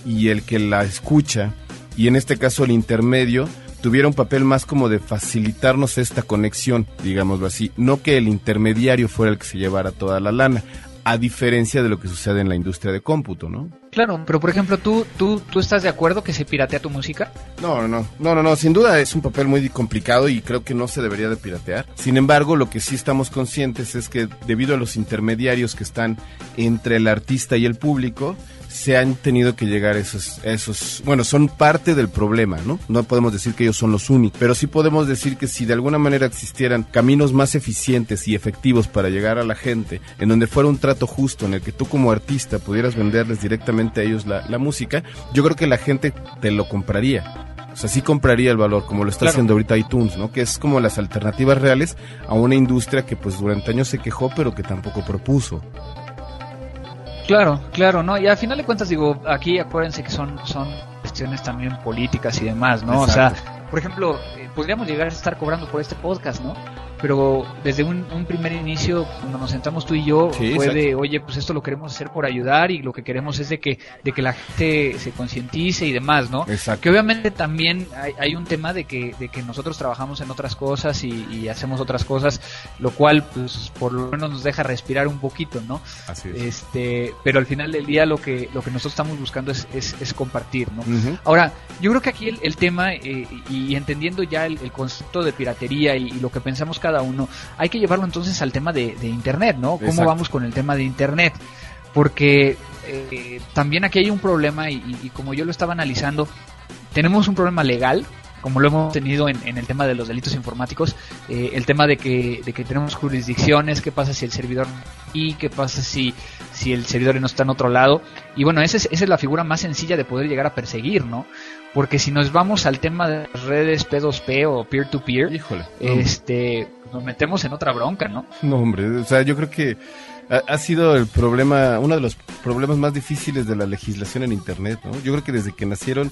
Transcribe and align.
y 0.05 0.27
el 0.27 0.43
que 0.43 0.59
la 0.59 0.83
escucha, 0.83 1.53
y 1.95 2.09
en 2.09 2.17
este 2.17 2.35
caso 2.35 2.65
el 2.65 2.71
intermedio 2.71 3.47
tuviera 3.81 4.09
un 4.09 4.13
papel 4.13 4.43
más 4.43 4.65
como 4.65 4.89
de 4.89 4.99
facilitarnos 4.99 5.97
esta 5.97 6.23
conexión, 6.23 6.87
digámoslo 7.01 7.45
así, 7.45 7.71
no 7.77 8.01
que 8.01 8.17
el 8.17 8.27
intermediario 8.27 9.07
fuera 9.07 9.31
el 9.31 9.37
que 9.37 9.45
se 9.45 9.59
llevara 9.59 9.91
toda 9.91 10.19
la 10.19 10.33
lana 10.33 10.61
a 11.03 11.17
diferencia 11.17 11.83
de 11.83 11.89
lo 11.89 11.99
que 11.99 12.07
sucede 12.07 12.41
en 12.41 12.49
la 12.49 12.55
industria 12.55 12.91
de 12.91 13.01
cómputo, 13.01 13.49
¿no? 13.49 13.69
Claro, 13.91 14.23
pero 14.25 14.39
por 14.39 14.49
ejemplo, 14.49 14.77
¿tú, 14.77 15.05
tú, 15.17 15.39
¿tú 15.39 15.59
estás 15.59 15.83
de 15.83 15.89
acuerdo 15.89 16.23
que 16.23 16.33
se 16.33 16.45
piratea 16.45 16.79
tu 16.79 16.89
música? 16.89 17.31
No, 17.61 17.81
no, 17.81 17.87
no, 17.87 18.07
no, 18.19 18.35
no, 18.35 18.43
no, 18.43 18.55
sin 18.55 18.73
duda 18.73 18.99
es 18.99 19.13
un 19.13 19.21
papel 19.21 19.47
muy 19.47 19.69
complicado 19.69 20.29
y 20.29 20.41
creo 20.41 20.63
que 20.63 20.73
no 20.73 20.87
se 20.87 21.01
debería 21.01 21.29
de 21.29 21.35
piratear. 21.35 21.85
Sin 21.95 22.17
embargo, 22.17 22.55
lo 22.55 22.69
que 22.69 22.79
sí 22.79 22.95
estamos 22.95 23.29
conscientes 23.29 23.95
es 23.95 24.09
que 24.09 24.27
debido 24.47 24.73
a 24.73 24.77
los 24.77 24.95
intermediarios 24.95 25.75
que 25.75 25.83
están 25.83 26.17
entre 26.57 26.95
el 26.97 27.07
artista 27.07 27.57
y 27.57 27.65
el 27.65 27.75
público, 27.75 28.35
se 28.73 28.97
han 28.97 29.13
tenido 29.13 29.55
que 29.55 29.67
llegar 29.67 29.97
esos, 29.97 30.39
esos, 30.43 31.03
bueno, 31.05 31.23
son 31.23 31.47
parte 31.47 31.93
del 31.93 32.09
problema, 32.09 32.57
¿no? 32.65 32.79
No 32.87 33.03
podemos 33.03 33.31
decir 33.31 33.53
que 33.53 33.65
ellos 33.65 33.77
son 33.77 33.91
los 33.91 34.09
únicos, 34.09 34.39
pero 34.39 34.55
sí 34.55 34.65
podemos 34.65 35.07
decir 35.07 35.37
que 35.37 35.47
si 35.47 35.65
de 35.65 35.73
alguna 35.73 35.99
manera 35.99 36.25
existieran 36.25 36.81
caminos 36.81 37.33
más 37.33 37.53
eficientes 37.53 38.27
y 38.27 38.33
efectivos 38.33 38.87
para 38.87 39.09
llegar 39.09 39.37
a 39.37 39.43
la 39.43 39.53
gente, 39.53 40.01
en 40.17 40.29
donde 40.29 40.47
fuera 40.47 40.69
un 40.69 40.79
trato 40.79 41.05
justo, 41.05 41.45
en 41.45 41.53
el 41.53 41.61
que 41.61 41.71
tú 41.71 41.85
como 41.85 42.11
artista 42.11 42.57
pudieras 42.57 42.95
venderles 42.95 43.41
directamente 43.41 44.01
a 44.01 44.05
ellos 44.05 44.25
la, 44.25 44.47
la 44.49 44.57
música, 44.57 45.03
yo 45.33 45.43
creo 45.43 45.55
que 45.55 45.67
la 45.67 45.77
gente 45.77 46.11
te 46.41 46.49
lo 46.49 46.67
compraría. 46.67 47.53
O 47.71 47.75
sea, 47.75 47.89
sí 47.89 48.01
compraría 48.01 48.49
el 48.49 48.57
valor, 48.57 48.85
como 48.85 49.03
lo 49.03 49.11
está 49.11 49.29
haciendo 49.29 49.53
ahorita 49.53 49.77
iTunes, 49.77 50.17
¿no? 50.17 50.31
Que 50.31 50.41
es 50.41 50.57
como 50.57 50.79
las 50.79 50.97
alternativas 50.97 51.59
reales 51.59 51.95
a 52.27 52.33
una 52.33 52.55
industria 52.55 53.05
que 53.05 53.15
pues 53.15 53.39
durante 53.39 53.69
años 53.69 53.87
se 53.87 53.99
quejó, 53.99 54.31
pero 54.35 54.55
que 54.55 54.63
tampoco 54.63 55.05
propuso. 55.05 55.61
Claro, 57.27 57.59
claro, 57.71 58.03
¿no? 58.03 58.17
Y 58.17 58.27
al 58.27 58.37
final 58.37 58.57
de 58.57 58.65
cuentas, 58.65 58.89
digo, 58.89 59.17
aquí 59.27 59.59
acuérdense 59.59 60.03
que 60.03 60.09
son, 60.09 60.39
son 60.45 60.67
cuestiones 61.01 61.41
también 61.41 61.77
políticas 61.83 62.41
y 62.41 62.45
demás, 62.45 62.83
¿no? 62.83 63.01
O 63.01 63.07
sea, 63.07 63.33
por 63.69 63.79
ejemplo, 63.79 64.19
eh, 64.37 64.49
podríamos 64.53 64.87
llegar 64.87 65.07
a 65.07 65.09
estar 65.09 65.37
cobrando 65.37 65.67
por 65.67 65.81
este 65.81 65.95
podcast, 65.95 66.43
¿no? 66.43 66.53
Pero 67.03 67.45
desde 67.65 67.83
un, 67.83 68.05
primer 68.25 68.53
inicio, 68.53 69.05
cuando 69.19 69.37
nos 69.37 69.51
sentamos 69.51 69.85
tú 69.85 69.93
y 69.93 70.05
yo, 70.05 70.31
fue 70.31 70.73
de, 70.73 70.95
oye, 70.95 71.19
pues 71.19 71.35
esto 71.35 71.53
lo 71.53 71.61
queremos 71.61 71.93
hacer 71.93 72.09
por 72.09 72.25
ayudar 72.25 72.71
y 72.71 72.81
lo 72.81 72.93
que 72.93 73.03
queremos 73.03 73.37
es 73.39 73.49
de 73.49 73.59
que, 73.59 73.77
de 74.05 74.13
que 74.13 74.21
la 74.21 74.31
gente 74.31 74.97
se 74.99 75.11
concientice 75.11 75.85
y 75.85 75.91
demás, 75.91 76.31
¿no? 76.31 76.45
Exacto. 76.47 76.83
Que 76.83 76.89
obviamente 76.89 77.29
también 77.29 77.89
hay, 78.17 78.35
un 78.37 78.45
tema 78.45 78.71
de 78.71 78.85
que, 78.85 79.13
de 79.19 79.27
que 79.27 79.43
nosotros 79.43 79.77
trabajamos 79.77 80.21
en 80.21 80.31
otras 80.31 80.55
cosas 80.55 81.03
y, 81.03 81.49
hacemos 81.49 81.81
otras 81.81 82.05
cosas, 82.05 82.39
lo 82.79 82.91
cual, 82.91 83.25
pues, 83.33 83.69
por 83.77 83.91
lo 83.91 84.07
menos 84.07 84.31
nos 84.31 84.43
deja 84.43 84.63
respirar 84.63 85.09
un 85.09 85.19
poquito, 85.19 85.59
¿no? 85.67 85.81
Así 86.07 86.29
es. 86.29 86.41
Este, 86.41 87.13
pero 87.21 87.37
al 87.37 87.45
final 87.45 87.73
del 87.73 87.85
día 87.85 88.05
lo 88.05 88.15
que, 88.15 88.49
lo 88.53 88.61
que 88.61 88.71
nosotros 88.71 88.93
estamos 88.93 89.19
buscando 89.19 89.51
es, 89.51 89.67
es, 89.73 90.13
compartir, 90.13 90.71
¿no? 90.71 90.83
Ahora, 91.25 91.51
yo 91.81 91.91
creo 91.91 92.01
que 92.01 92.09
aquí 92.11 92.29
el, 92.41 92.55
tema, 92.55 92.93
eh, 92.93 93.27
y 93.49 93.75
entendiendo 93.75 94.23
ya 94.23 94.45
el, 94.45 94.71
concepto 94.71 95.21
de 95.21 95.33
piratería 95.33 95.97
y 95.97 96.09
lo 96.11 96.31
que 96.31 96.39
pensamos 96.39 96.79
cada 96.79 96.92
uno, 97.01 97.27
hay 97.57 97.69
que 97.69 97.79
llevarlo 97.79 98.05
entonces 98.05 98.41
al 98.41 98.51
tema 98.51 98.71
de, 98.71 98.95
Internet, 99.01 99.57
¿no? 99.59 99.77
¿Cómo 99.77 100.05
vamos 100.05 100.29
con 100.29 100.43
el 100.43 100.53
tema 100.53 100.75
de 100.75 100.83
Internet? 100.83 101.33
Porque 101.93 102.57
eh, 102.87 103.41
también 103.53 103.85
aquí 103.85 103.99
hay 103.99 104.09
un 104.09 104.19
problema 104.19 104.69
y, 104.69 105.11
como 105.13 105.33
yo 105.33 105.45
lo 105.45 105.51
estaba 105.51 105.73
analizando, 105.73 106.27
tenemos 106.93 107.27
un 107.27 107.35
problema 107.35 107.63
legal, 107.63 108.05
como 108.41 108.59
lo 108.59 108.67
hemos 108.67 108.93
tenido 108.93 109.29
en, 109.29 109.57
el 109.57 109.65
tema 109.65 109.87
de 109.87 109.95
los 109.95 110.07
delitos 110.07 110.35
informáticos, 110.35 110.95
eh, 111.29 111.51
el 111.53 111.65
tema 111.65 111.87
de 111.87 111.97
que, 111.97 112.41
de 112.43 112.53
que 112.53 112.65
tenemos 112.65 112.95
jurisdicciones, 112.95 113.81
qué 113.81 113.91
pasa 113.91 114.13
si 114.13 114.25
el 114.25 114.31
servidor 114.31 114.67
y 115.13 115.35
qué 115.35 115.49
pasa 115.49 115.81
si, 115.81 116.13
si 116.51 116.73
el 116.73 116.85
servidor 116.85 117.19
no 117.21 117.27
está 117.27 117.43
en 117.43 117.49
otro 117.49 117.69
lado. 117.69 118.01
Y 118.35 118.43
bueno, 118.43 118.61
esa 118.61 118.77
es, 118.77 118.89
esa 118.91 119.05
es 119.05 119.09
la 119.09 119.17
figura 119.17 119.43
más 119.43 119.61
sencilla 119.61 119.95
de 119.95 120.03
poder 120.03 120.27
llegar 120.27 120.45
a 120.45 120.55
perseguir, 120.55 121.05
¿no? 121.05 121.25
Porque 121.73 121.97
si 121.97 122.11
nos 122.11 122.31
vamos 122.31 122.65
al 122.65 122.79
tema 122.79 123.09
de 123.09 123.25
redes 123.47 123.89
P2P 123.89 124.47
o 124.47 124.63
peer-to-peer, 124.63 125.41
este, 125.79 126.67
nos 126.91 127.03
metemos 127.03 127.43
en 127.45 127.53
otra 127.53 127.71
bronca, 127.71 128.07
¿no? 128.07 128.25
No, 128.43 128.57
hombre, 128.57 128.87
o 128.97 129.03
sea, 129.03 129.23
yo 129.23 129.35
creo 129.35 129.49
que 129.49 129.77
ha, 130.29 130.57
sido 130.57 130.95
el 130.95 131.07
problema, 131.07 131.79
uno 131.79 131.95
de 131.95 132.01
los 132.01 132.15
problemas 132.43 132.77
más 132.77 132.93
difíciles 132.93 133.47
de 133.47 133.55
la 133.55 133.65
legislación 133.65 134.23
en 134.23 134.33
Internet, 134.33 134.79
¿no? 134.83 134.93
Yo 135.01 135.13
creo 135.13 135.23
que 135.23 135.31
desde 135.31 135.53
que 135.53 135.65
nacieron 135.65 136.11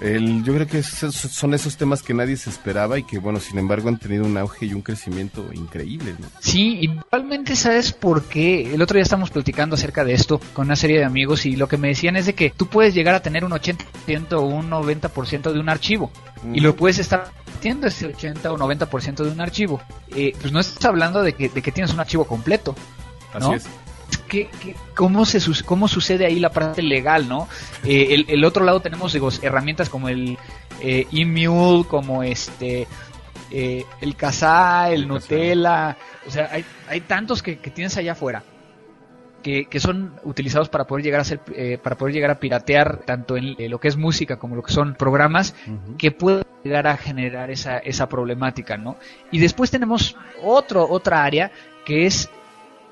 el, 0.00 0.44
yo 0.44 0.52
creo 0.54 0.66
que 0.66 0.82
son 0.82 1.54
esos 1.54 1.76
temas 1.76 2.02
que 2.02 2.12
nadie 2.12 2.36
se 2.36 2.50
esperaba 2.50 2.98
y 2.98 3.04
que, 3.04 3.18
bueno, 3.18 3.40
sin 3.40 3.58
embargo 3.58 3.88
han 3.88 3.98
tenido 3.98 4.24
un 4.24 4.36
auge 4.36 4.66
y 4.66 4.74
un 4.74 4.82
crecimiento 4.82 5.48
increíble. 5.54 6.14
¿no? 6.18 6.26
Sí, 6.40 6.78
igualmente 6.80 7.56
sabes 7.56 7.92
por 7.92 8.24
qué. 8.24 8.74
El 8.74 8.82
otro 8.82 8.96
día 8.96 9.02
estamos 9.02 9.30
platicando 9.30 9.74
acerca 9.74 10.04
de 10.04 10.12
esto 10.12 10.38
con 10.52 10.66
una 10.66 10.76
serie 10.76 10.98
de 10.98 11.04
amigos 11.04 11.46
y 11.46 11.56
lo 11.56 11.66
que 11.66 11.78
me 11.78 11.88
decían 11.88 12.16
es 12.16 12.26
de 12.26 12.34
que 12.34 12.50
tú 12.50 12.66
puedes 12.66 12.94
llegar 12.94 13.14
a 13.14 13.20
tener 13.20 13.44
un 13.44 13.52
80% 13.52 14.32
o 14.32 14.42
un 14.42 14.70
90% 14.70 15.52
de 15.52 15.60
un 15.60 15.68
archivo 15.68 16.10
y 16.52 16.60
lo 16.60 16.76
puedes 16.76 16.98
estar 16.98 17.32
haciendo 17.56 17.86
ese 17.86 18.06
80 18.06 18.52
o 18.52 18.58
90% 18.58 19.24
de 19.24 19.30
un 19.30 19.40
archivo. 19.40 19.80
Eh, 20.14 20.34
pues 20.40 20.52
no 20.52 20.60
estás 20.60 20.84
hablando 20.84 21.22
de 21.22 21.32
que, 21.32 21.48
de 21.48 21.62
que 21.62 21.72
tienes 21.72 21.92
un 21.92 22.00
archivo 22.00 22.26
completo. 22.26 22.74
¿no? 23.40 23.52
Así 23.52 23.54
es. 23.54 23.85
¿Qué, 24.28 24.48
cómo, 24.94 25.24
se, 25.24 25.40
¿Cómo 25.64 25.88
sucede 25.88 26.26
ahí 26.26 26.40
la 26.40 26.50
parte 26.50 26.82
legal, 26.82 27.28
no? 27.28 27.48
Eh, 27.84 28.24
el, 28.28 28.44
otro 28.44 28.64
lado 28.64 28.80
tenemos 28.80 29.12
digo, 29.12 29.28
herramientas 29.42 29.88
como 29.88 30.08
el 30.08 30.36
eh, 30.80 31.06
e 31.12 31.84
como 31.88 32.22
este 32.22 32.86
eh, 33.50 33.84
el 34.00 34.16
Casa, 34.16 34.90
el, 34.90 35.06
Nutella, 35.06 35.96
o 36.26 36.30
sea, 36.30 36.48
hay, 36.50 36.64
hay 36.88 37.00
tantos 37.02 37.42
que, 37.42 37.56
tienes 37.56 37.96
allá 37.96 38.12
afuera. 38.12 38.42
Que, 39.42 39.66
que, 39.66 39.78
son 39.78 40.14
utilizados 40.24 40.68
para 40.68 40.88
poder 40.88 41.04
llegar 41.04 41.20
a 41.20 41.24
ser, 41.24 41.40
eh, 41.54 41.78
para 41.80 41.96
poder 41.96 42.12
llegar 42.12 42.32
a 42.32 42.40
piratear 42.40 43.02
tanto 43.04 43.36
en 43.36 43.54
lo 43.70 43.78
que 43.78 43.86
es 43.86 43.96
música 43.96 44.40
como 44.40 44.56
lo 44.56 44.62
que 44.64 44.72
son 44.72 44.96
programas 44.96 45.54
que 45.98 46.10
pueden 46.10 46.42
llegar 46.64 46.88
a 46.88 46.96
generar 46.96 47.52
esa, 47.52 47.78
esa 47.78 48.08
problemática, 48.08 48.76
¿no? 48.76 48.96
Y 49.30 49.38
después 49.38 49.70
tenemos 49.70 50.16
otro, 50.42 50.88
otra 50.90 51.22
área 51.22 51.52
que 51.84 52.06
es 52.06 52.28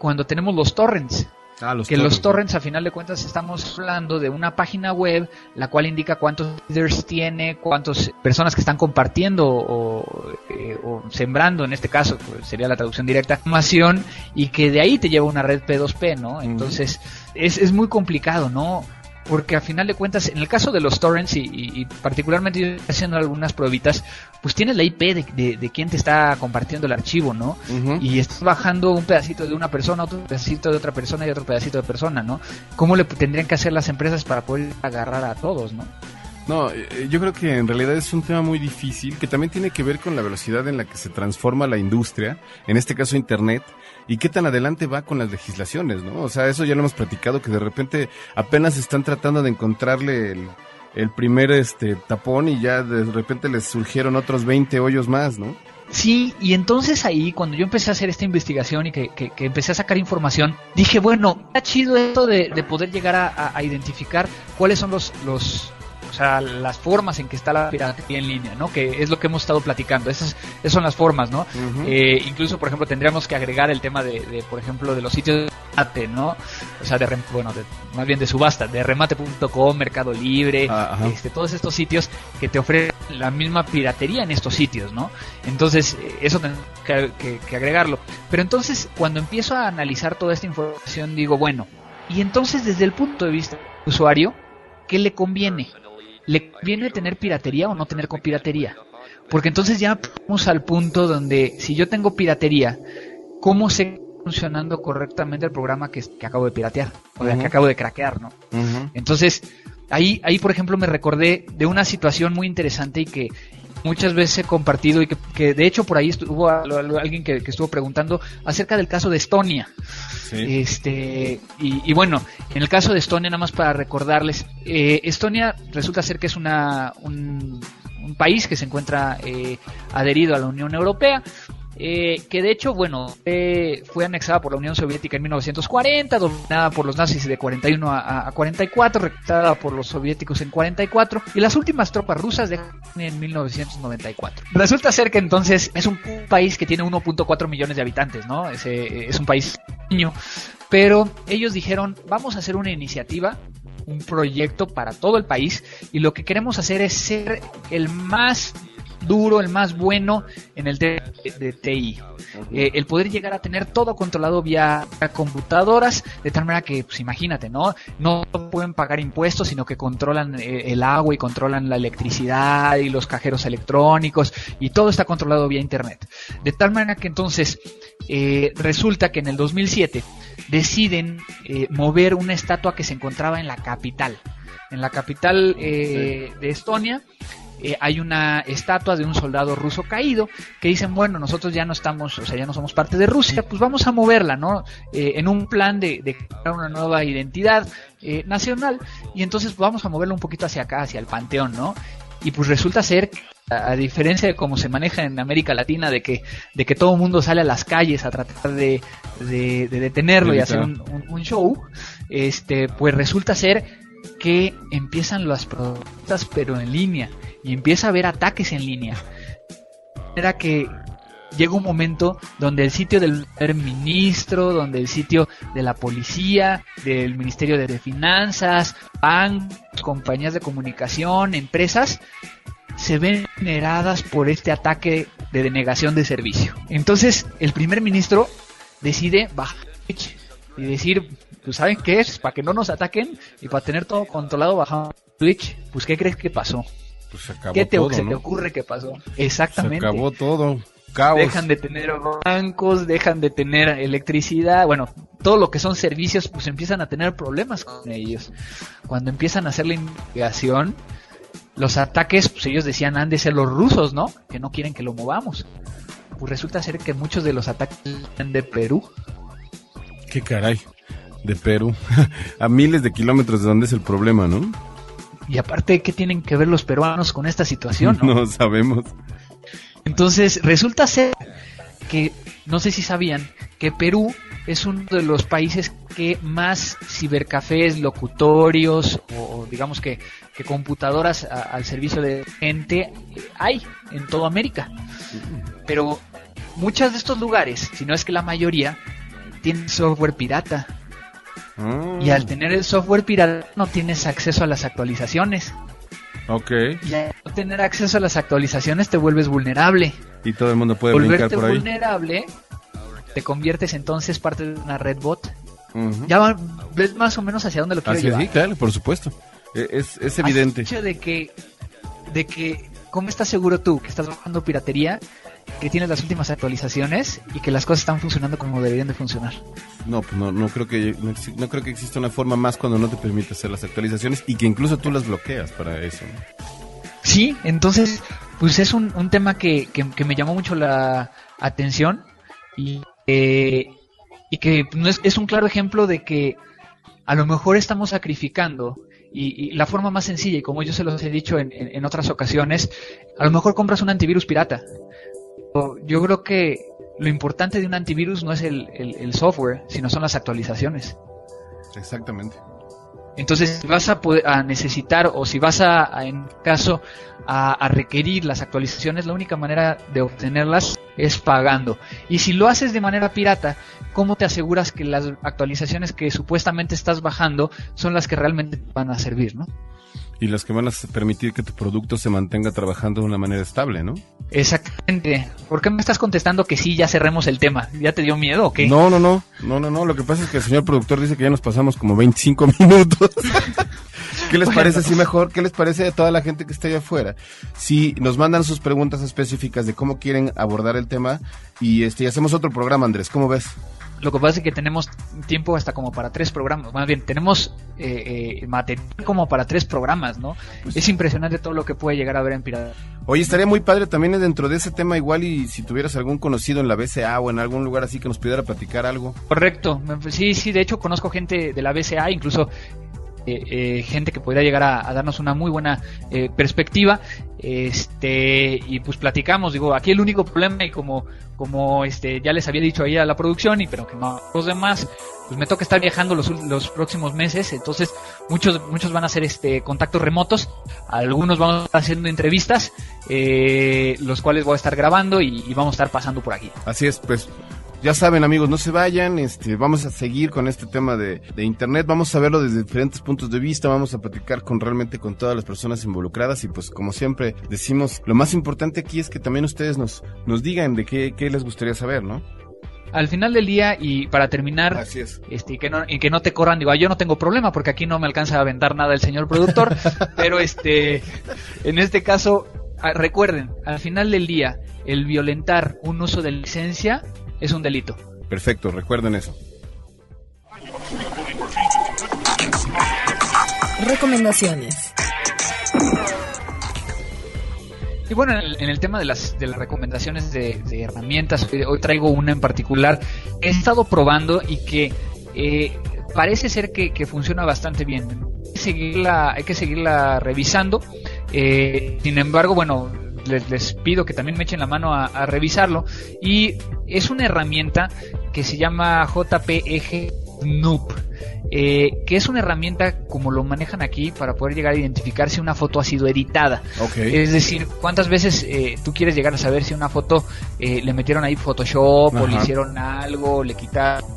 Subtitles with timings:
[0.05, 1.27] cuando tenemos los torrents.
[1.63, 5.31] Ah, los que los torrents a final de cuentas estamos hablando de una página web
[5.55, 10.05] la cual indica cuántos readers tiene, cuántas personas que están compartiendo o,
[10.51, 14.99] eh, sembrando en este caso pues, sería la traducción directa información y que de ahí
[14.99, 16.43] te lleva una red P2P, ¿no?
[16.43, 17.01] Entonces
[17.35, 18.85] es, es muy complicado, ¿no?
[19.29, 23.17] Porque a final de cuentas, en el caso de los torrents y, particularmente yo haciendo
[23.17, 24.05] algunas pruebitas,
[24.43, 27.57] pues tienes la IP de, de, quién te está compartiendo el archivo, ¿no?
[28.01, 31.45] Y estás bajando un pedacito de una persona, otro pedacito de otra persona y otro
[31.45, 32.41] pedacito de persona, ¿no?
[32.77, 35.85] ¿Cómo le tendrían que hacer las empresas para poder agarrar a todos, ¿no?
[36.47, 39.71] No, eh, yo creo que en realidad es un tema muy difícil que también tiene
[39.71, 43.17] que ver con la velocidad en la que se transforma la industria, en este caso
[43.17, 43.63] Internet,
[44.07, 46.21] y qué tan adelante va con las legislaciones, ¿no?
[46.21, 50.33] O sea, eso ya lo hemos platicado, que de repente apenas están tratando de encontrarle
[50.95, 55.57] el, primer este tapón y ya de repente les surgieron otros 20 hoyos más, ¿no?
[55.91, 59.73] Sí, y entonces ahí, cuando yo empecé a hacer esta investigación y que, que, empecé
[59.73, 64.79] a sacar información, dije, bueno, está chido esto de, de poder llegar a, identificar cuáles
[64.79, 65.13] son los,
[66.15, 68.73] sea, las formas en que está la piratería en línea, ¿no?
[68.73, 70.11] Que es lo que hemos estado platicando.
[70.11, 71.47] Esas, son las formas, ¿no?
[71.87, 75.37] Eh, incluso, por ejemplo, tendríamos que agregar el tema de, por ejemplo, de los sitios
[75.37, 76.37] de remate, ¿no?
[76.81, 77.53] O sea, de, bueno,
[77.95, 82.09] más bien de subasta, de remate.com, Mercado Libre, ah, este, todos estos sitios
[82.41, 85.11] que te ofrecen la misma piratería en estos sitios, ¿no?
[85.47, 87.99] Entonces, eh, eso tenemos que, que agregarlo.
[88.31, 91.67] Pero entonces, cuando empiezo a analizar toda esta información, digo, bueno,
[92.09, 94.35] y entonces desde el punto de vista del usuario,
[94.87, 95.71] ¿qué le conviene?
[96.27, 98.77] ¿Le conviene tener piratería o no tener con piratería?
[99.29, 102.79] Porque entonces ya vamos al punto donde si yo tengo piratería,
[103.41, 108.21] ¿cómo sé funcionando correctamente el programa que, acabo de piratear o que acabo de craquear,
[108.21, 108.31] ¿no?
[108.95, 109.43] Entonces,
[109.91, 113.29] ahí, ahí por ejemplo me recordé de una situación muy interesante y que
[113.85, 118.21] muchas veces he compartido y que, de hecho por ahí estuvo alguien que, estuvo preguntando
[118.45, 119.69] acerca del caso de Estonia.
[120.33, 122.21] Este, y, bueno,
[122.53, 126.35] en el caso de Estonia, nada más para recordarles, eh, Estonia resulta ser que es
[126.35, 127.61] una, un,
[128.19, 129.59] país que se encuentra eh,
[129.93, 131.23] adherido a la Unión Europea.
[131.77, 136.71] Eh, que de hecho, bueno, eh, fue anexada por la Unión Soviética en 1940, dominada
[136.71, 141.57] por los nazis de 41 a, 44, reclutada por los soviéticos en 44 y las
[141.57, 142.61] últimas tropas rusas de
[142.97, 144.47] en 1994.
[144.53, 148.49] Resulta ser que entonces es un país que tiene 1.4 millones de habitantes, ¿no?
[148.49, 150.13] Es, es un país pequeño,
[150.69, 153.37] pero ellos dijeron, vamos a hacer una iniciativa
[153.87, 158.55] un proyecto para todo el país y lo que queremos hacer es ser el más
[159.07, 161.03] duro, el más bueno en el tema
[161.39, 161.99] de, TI.
[162.53, 167.01] Eh, el poder llegar a tener todo controlado vía computadoras, de tal manera que, pues
[167.01, 167.75] imagínate, ¿no?
[167.99, 172.89] No pueden pagar impuestos, sino que controlan eh, el agua y controlan la electricidad y
[172.89, 176.09] los cajeros electrónicos y todo está controlado vía Internet.
[176.43, 177.59] De tal manera que entonces
[178.09, 180.03] eh, resulta que en el 2007
[180.49, 181.19] deciden
[181.71, 184.19] mover una estatua que se encontraba en la capital.
[184.71, 187.03] En la capital de Estonia
[187.65, 190.29] eh, hay una estatua de un soldado ruso caído
[190.61, 193.43] que dicen, bueno, nosotros ya no estamos, o sea, ya no somos parte de Rusia,
[193.43, 194.65] pues vamos a moverla, ¿no?
[194.93, 197.67] Eh, en un plan de, crear una nueva identidad
[198.03, 198.81] eh, nacional
[199.15, 201.75] y entonces vamos a moverla un poquito hacia acá, hacia el panteón, ¿no?
[202.23, 203.11] Y pues resulta ser
[203.49, 206.23] a, diferencia de cómo se maneja en América Latina, de que,
[206.53, 208.83] de que todo el mundo sale a las calles a tratar de,
[209.21, 211.63] de, detenerlo y hacer un, un, show,
[212.11, 213.84] este, pues resulta ser
[214.19, 217.11] que empiezan las protestas pero en línea
[217.43, 218.97] y empieza a haber ataques en línea.
[220.17, 220.69] Era que
[221.37, 227.17] llega un momento donde el sitio del ministro, donde el sitio de la policía, del
[227.17, 232.01] Ministerio de Finanzas, bancos, compañías de comunicación, empresas,
[232.77, 236.55] se ven generadas por este ataque de denegación de servicio.
[236.69, 238.29] Entonces, el primer ministro
[238.81, 239.67] decide bajar
[240.57, 241.11] y decir,
[241.53, 242.19] ¿saben qué es?
[242.19, 246.17] Para que no nos ataquen y para tener todo controlado bajando Twitch, pues ¿qué crees
[246.17, 246.65] que pasó?
[247.11, 248.93] Pues se acabó ¿Qué te, se te ocurre que pasó?
[249.17, 249.81] Exactamente.
[249.81, 250.59] Se acabó todo.
[251.17, 251.93] Dejan de tener
[252.25, 254.89] bancos, dejan de tener electricidad, bueno,
[255.23, 258.33] todo lo que son servicios, pues empiezan a tener problemas con ellos.
[258.87, 260.77] Cuando empiezan a hacer la investigación,
[261.57, 264.13] los ataques, pues ellos decían han de ser los rusos, ¿no?
[264.29, 265.47] Que no quieren que lo movamos.
[266.19, 267.79] Pues resulta ser que muchos de los ataques
[268.17, 268.89] son de Perú.
[270.11, 270.61] Qué caray,
[271.25, 271.75] de Perú.
[272.39, 274.53] a miles de kilómetros de donde es el problema, ¿no?
[275.29, 277.99] Y aparte, ¿qué tienen que ver los peruanos con esta situación?
[278.03, 278.85] No, sabemos.
[279.85, 281.13] Entonces, resulta ser
[281.91, 282.13] que,
[282.47, 284.15] no sé si sabían, que Perú
[284.47, 289.99] es uno de los países que más cibercafés, locutorios o, digamos que,
[290.47, 292.93] computadoras al servicio de gente
[293.39, 294.69] hay en toda América.
[295.67, 296.01] Pero
[296.57, 298.79] muchos de estos lugares, si no es que la mayoría,
[299.43, 300.67] tienen software pirata.
[302.01, 305.53] Y al tener el software pirata no tienes acceso a las actualizaciones.
[306.29, 306.51] Ok.
[306.83, 309.93] Y al no tener acceso a las actualizaciones te vuelves vulnerable.
[310.25, 311.57] Y todo el mundo puede brincar por ahí.
[311.57, 312.25] vulnerable,
[313.15, 315.33] te conviertes entonces parte de una red bot.
[316.07, 316.37] Ya
[316.75, 318.21] ves más o menos hacia dónde lo quiero llevar.
[318.21, 319.13] Sí, claro, por supuesto.
[319.55, 320.61] E, es, es evidente.
[320.61, 321.33] El hecho de que,
[322.13, 325.01] de que, ¿cómo estás seguro tú que estás bajando piratería
[325.61, 329.33] que tienes las últimas actualizaciones y que las cosas están funcionando como deberían de funcionar.
[329.87, 332.89] No, pues no, no creo que no, creo que exista una forma más cuando no
[332.89, 336.05] te permite hacer las actualizaciones y que incluso tú las bloqueas para eso.
[337.03, 338.03] Sí, entonces,
[338.41, 342.03] pues es un, un tema que, que, me llamó mucho la atención
[342.57, 343.69] y, eh,
[344.31, 346.37] y que no es, es un claro ejemplo de que
[347.07, 348.77] a lo mejor estamos sacrificando
[349.17, 352.11] y, la forma más sencilla, y como yo se los he dicho en, en, otras
[352.11, 352.69] ocasiones,
[353.17, 354.61] a lo mejor compras un antivirus pirata
[355.87, 360.17] yo creo que lo importante de un antivirus no es el, software, sino son las
[360.17, 360.97] actualizaciones.
[361.77, 362.37] Exactamente.
[363.17, 366.81] Entonces, si vas a, poder, a necesitar o si vas a, en caso,
[367.27, 371.79] a, requerir las actualizaciones, la única manera de obtenerlas es pagando.
[372.09, 373.57] Y si lo haces de manera pirata,
[373.93, 378.91] ¿cómo te aseguras que las actualizaciones que supuestamente estás bajando son las que realmente van
[378.91, 379.47] a servir, no?
[380.21, 383.43] y las que van a permitir que tu producto se mantenga trabajando de una manera
[383.43, 383.95] estable, ¿no?
[384.31, 385.29] Exactamente.
[385.49, 387.69] ¿Por qué me estás contestando que sí, ya cerremos el tema?
[387.79, 388.67] ¿Ya te dio miedo o qué?
[388.67, 389.85] No, no, no, no, no, no.
[389.85, 392.47] Lo que pasa es que el señor productor dice que ya nos pasamos como 25
[392.59, 393.11] minutos.
[394.31, 396.79] ¿Qué les parece si mejor, qué les parece a toda la gente que está allá
[396.79, 397.15] afuera?
[397.57, 401.21] Si nos mandan sus preguntas específicas de cómo quieren abordar el tema
[401.61, 403.47] y este y hacemos otro programa, Andrés, ¿cómo ves?
[404.01, 404.91] Lo que pasa es que tenemos
[405.27, 406.75] tiempo hasta como para tres programas.
[406.75, 410.37] Más bien, tenemos eh, eh, material como para tres programas, ¿no?
[410.63, 412.75] Pues es impresionante todo lo que puede llegar a ver en Pirata.
[413.07, 416.61] Oye, estaría muy padre también dentro de ese tema igual y si tuvieras algún conocido
[416.61, 419.15] en la BCA o en algún lugar así que nos pudiera platicar algo.
[419.29, 419.81] Correcto.
[420.09, 422.51] Sí, sí, de hecho conozco gente de la BCA, incluso
[423.27, 427.01] eh, eh, gente que podría llegar a, darnos una muy buena eh, perspectiva.
[427.39, 431.05] Este y pues platicamos digo aquí el único problema y como
[431.37, 434.47] como este ya les había dicho ahí a la producción y pero que no los
[434.47, 434.89] demás
[435.29, 437.53] pues me toca estar viajando los, los próximos meses.
[437.53, 437.93] Entonces
[438.31, 440.49] muchos muchos van a hacer este contactos remotos.
[440.89, 442.73] Algunos vamos a estar haciendo entrevistas
[443.09, 446.51] eh, los cuales voy a estar grabando y, y vamos a estar pasando por aquí.
[446.65, 447.29] Así es, pues
[447.85, 451.45] ya saben amigos, no se vayan, este, vamos a seguir con este tema de, de
[451.45, 455.17] internet, vamos a verlo desde diferentes puntos de vista, vamos a platicar con realmente con
[455.17, 459.19] todas las personas involucradas y pues como siempre decimos, lo más importante aquí es que
[459.19, 462.23] también ustedes nos, nos digan de qué, qué les gustaría saber, ¿no?
[462.93, 465.21] al final del día y para terminar Así es.
[465.29, 467.71] este, y que no, y que no te corran, digo, yo no tengo problema porque
[467.71, 469.77] aquí no me alcanza a aventar nada el señor productor,
[470.17, 471.03] pero este,
[471.65, 472.47] en este caso,
[472.81, 477.03] ah, recuerden, al final del día, el violentar un uso de licencia
[477.41, 477.97] es un delito.
[478.29, 479.37] Perfecto, recuerden eso.
[483.87, 484.93] Recomendaciones.
[488.09, 491.49] Y bueno, en el, en el tema de las, de las recomendaciones de, de herramientas,
[491.67, 493.01] hoy, traigo una en particular
[493.41, 494.93] que he estado probando y que
[495.35, 495.77] eh,
[496.15, 498.27] parece ser que, que funciona bastante bien.
[498.45, 500.83] Hay que seguirla, hay que seguirla revisando.
[501.33, 502.93] Eh, sin embargo, bueno,
[503.27, 505.85] les, les pido que también me echen la mano a, a revisarlo.
[506.21, 506.57] Y
[506.87, 507.89] es una herramienta
[508.33, 510.93] que se llama JPEG Snoop.
[511.51, 515.41] Eh, que es una herramienta como lo manejan aquí para poder llegar a identificar si
[515.41, 516.63] una foto ha sido editada.
[516.97, 520.25] Es decir, ¿cuántas veces eh, tú quieres llegar a saber si una foto
[520.59, 524.11] eh, le metieron ahí Photoshop o le hicieron algo, le quitaron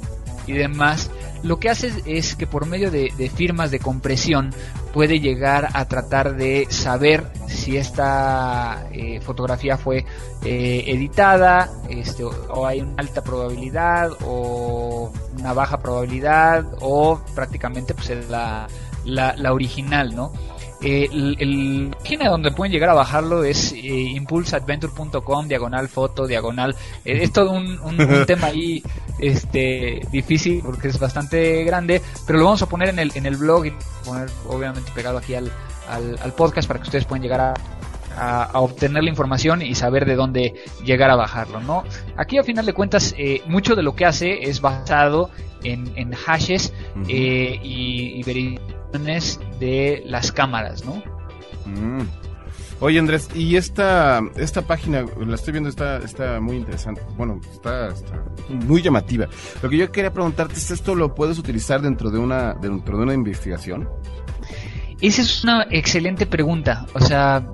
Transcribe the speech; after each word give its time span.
y 0.48 0.54
demás? 0.54 1.12
Lo 1.43 1.60
que 1.60 1.70
hace 1.70 1.91
es 2.06 2.36
que 2.36 2.48
por 2.48 2.65
medio 2.65 2.89
de, 2.89 3.12
de 3.15 3.30
firmas 3.30 3.70
de 3.70 3.80
compresión 3.80 4.50
puede 4.98 5.20
llegar 5.20 5.70
a 5.74 5.86
tratar 5.86 6.36
de 6.36 6.66
saber 6.72 7.32
si 7.46 7.78
esta 7.78 8.88
eh, 8.92 9.22
fotografía 9.22 9.78
fue 9.78 10.04
eh, 10.44 10.86
editada 10.88 11.70
este, 11.88 12.24
o, 12.24 12.66
hay 12.66 12.82
una 12.82 12.96
alta 12.98 13.22
probabilidad 13.24 14.10
o 14.26 15.14
una 15.38 15.54
baja 15.54 15.78
probabilidad 15.78 16.66
o 16.82 17.22
prácticamente 17.36 17.94
pues 17.94 18.10
es 18.10 18.28
la, 18.28 18.66
la, 19.06 19.36
la 19.38 19.54
original, 19.54 20.16
¿no? 20.16 20.34
Eh, 20.82 21.10
el, 21.12 21.90
página 22.00 22.30
donde 22.30 22.52
pueden 22.52 22.72
llegar 22.72 22.90
a 22.90 22.94
bajarlo 22.94 23.44
es 23.44 23.74
eh, 23.74 23.78
impulsadventure.com, 23.82 25.48
diagonal 25.48 25.88
foto, 25.90 26.28
diagonal. 26.28 26.76
eh, 27.04 27.20
es 27.24 27.32
todo 27.34 27.52
un, 27.52 27.80
un- 27.80 28.00
un 28.02 28.26
tema 28.28 28.48
ahí 28.48 28.84
este 29.20 30.02
difícil 30.12 30.62
porque 30.63 30.90
es 30.90 31.00
bastante 31.00 31.63
grande, 31.63 32.02
pero 32.26 32.40
lo 32.40 32.46
vamos 32.46 32.62
a 32.62 32.68
poner 32.70 32.90
en 32.90 33.00
el, 33.00 33.12
en 33.16 33.26
el 33.26 33.38
blog 33.38 33.66
y 33.66 33.74
poner 34.06 34.30
obviamente 34.48 34.92
pegado 34.94 35.18
aquí 35.18 35.34
al, 35.34 35.52
al, 35.90 36.18
al 36.22 36.34
podcast 36.34 36.68
para 36.68 36.80
que 36.80 36.84
ustedes 36.86 37.06
puedan 37.06 37.24
llegar 37.24 37.42
a, 37.42 37.54
a, 38.16 38.44
a 38.44 38.60
obtener 38.60 39.04
la 39.04 39.10
información 39.10 39.62
y 39.63 39.74
saber 39.74 40.06
de 40.06 40.16
dónde 40.16 40.54
llegar 40.86 41.10
a 41.10 41.16
bajarlo, 41.16 41.60
¿no? 41.60 41.84
Aquí 42.18 42.38
a 42.38 42.44
final 42.44 42.66
de 42.68 42.74
cuentas 42.74 43.16
eh, 43.18 43.42
mucho 43.48 43.76
de 43.76 43.82
lo 43.84 43.96
que 43.96 44.06
hace 44.06 44.44
es 44.48 44.62
basado 44.62 45.32
en, 45.63 45.92
en 45.96 46.13
hashes 46.13 46.72
eh, 47.08 47.60
y, 47.63 48.20
y 48.20 48.24
de 49.60 50.04
las 50.06 50.32
cámaras, 50.32 50.86
¿no? 50.86 51.04
Mm. 51.65 52.08
Oye 52.80 53.00
Andrés, 53.00 53.28
y 53.34 53.56
esta 53.56 54.21
esta 54.36 54.62
página, 54.62 55.04
la 55.26 55.36
estoy 55.36 55.54
viendo, 55.54 55.69
está 55.69 55.97
está 55.97 56.39
muy 56.39 56.58
interesante. 56.58 57.02
Bueno, 57.17 57.41
está, 57.52 57.88
está 57.88 58.23
muy 58.50 58.84
llamativa. 58.84 59.28
Lo 59.63 59.69
que 59.69 59.78
yo 59.78 59.91
quería 59.91 60.13
preguntarte 60.13 60.54
es 60.54 60.69
esto 60.69 60.93
lo 60.93 61.15
puedes 61.15 61.39
utilizar 61.39 61.82
dentro 61.82 62.12
de 62.12 62.19
una 62.19 62.54
dentro 62.54 62.97
de 62.97 63.04
una 63.04 63.13
investigación. 63.15 63.89
Esa 65.02 65.21
es 65.23 65.43
una 65.43 65.67
excelente 65.71 66.28
pregunta. 66.28 66.86
O 66.93 67.00
sea, 67.00 67.47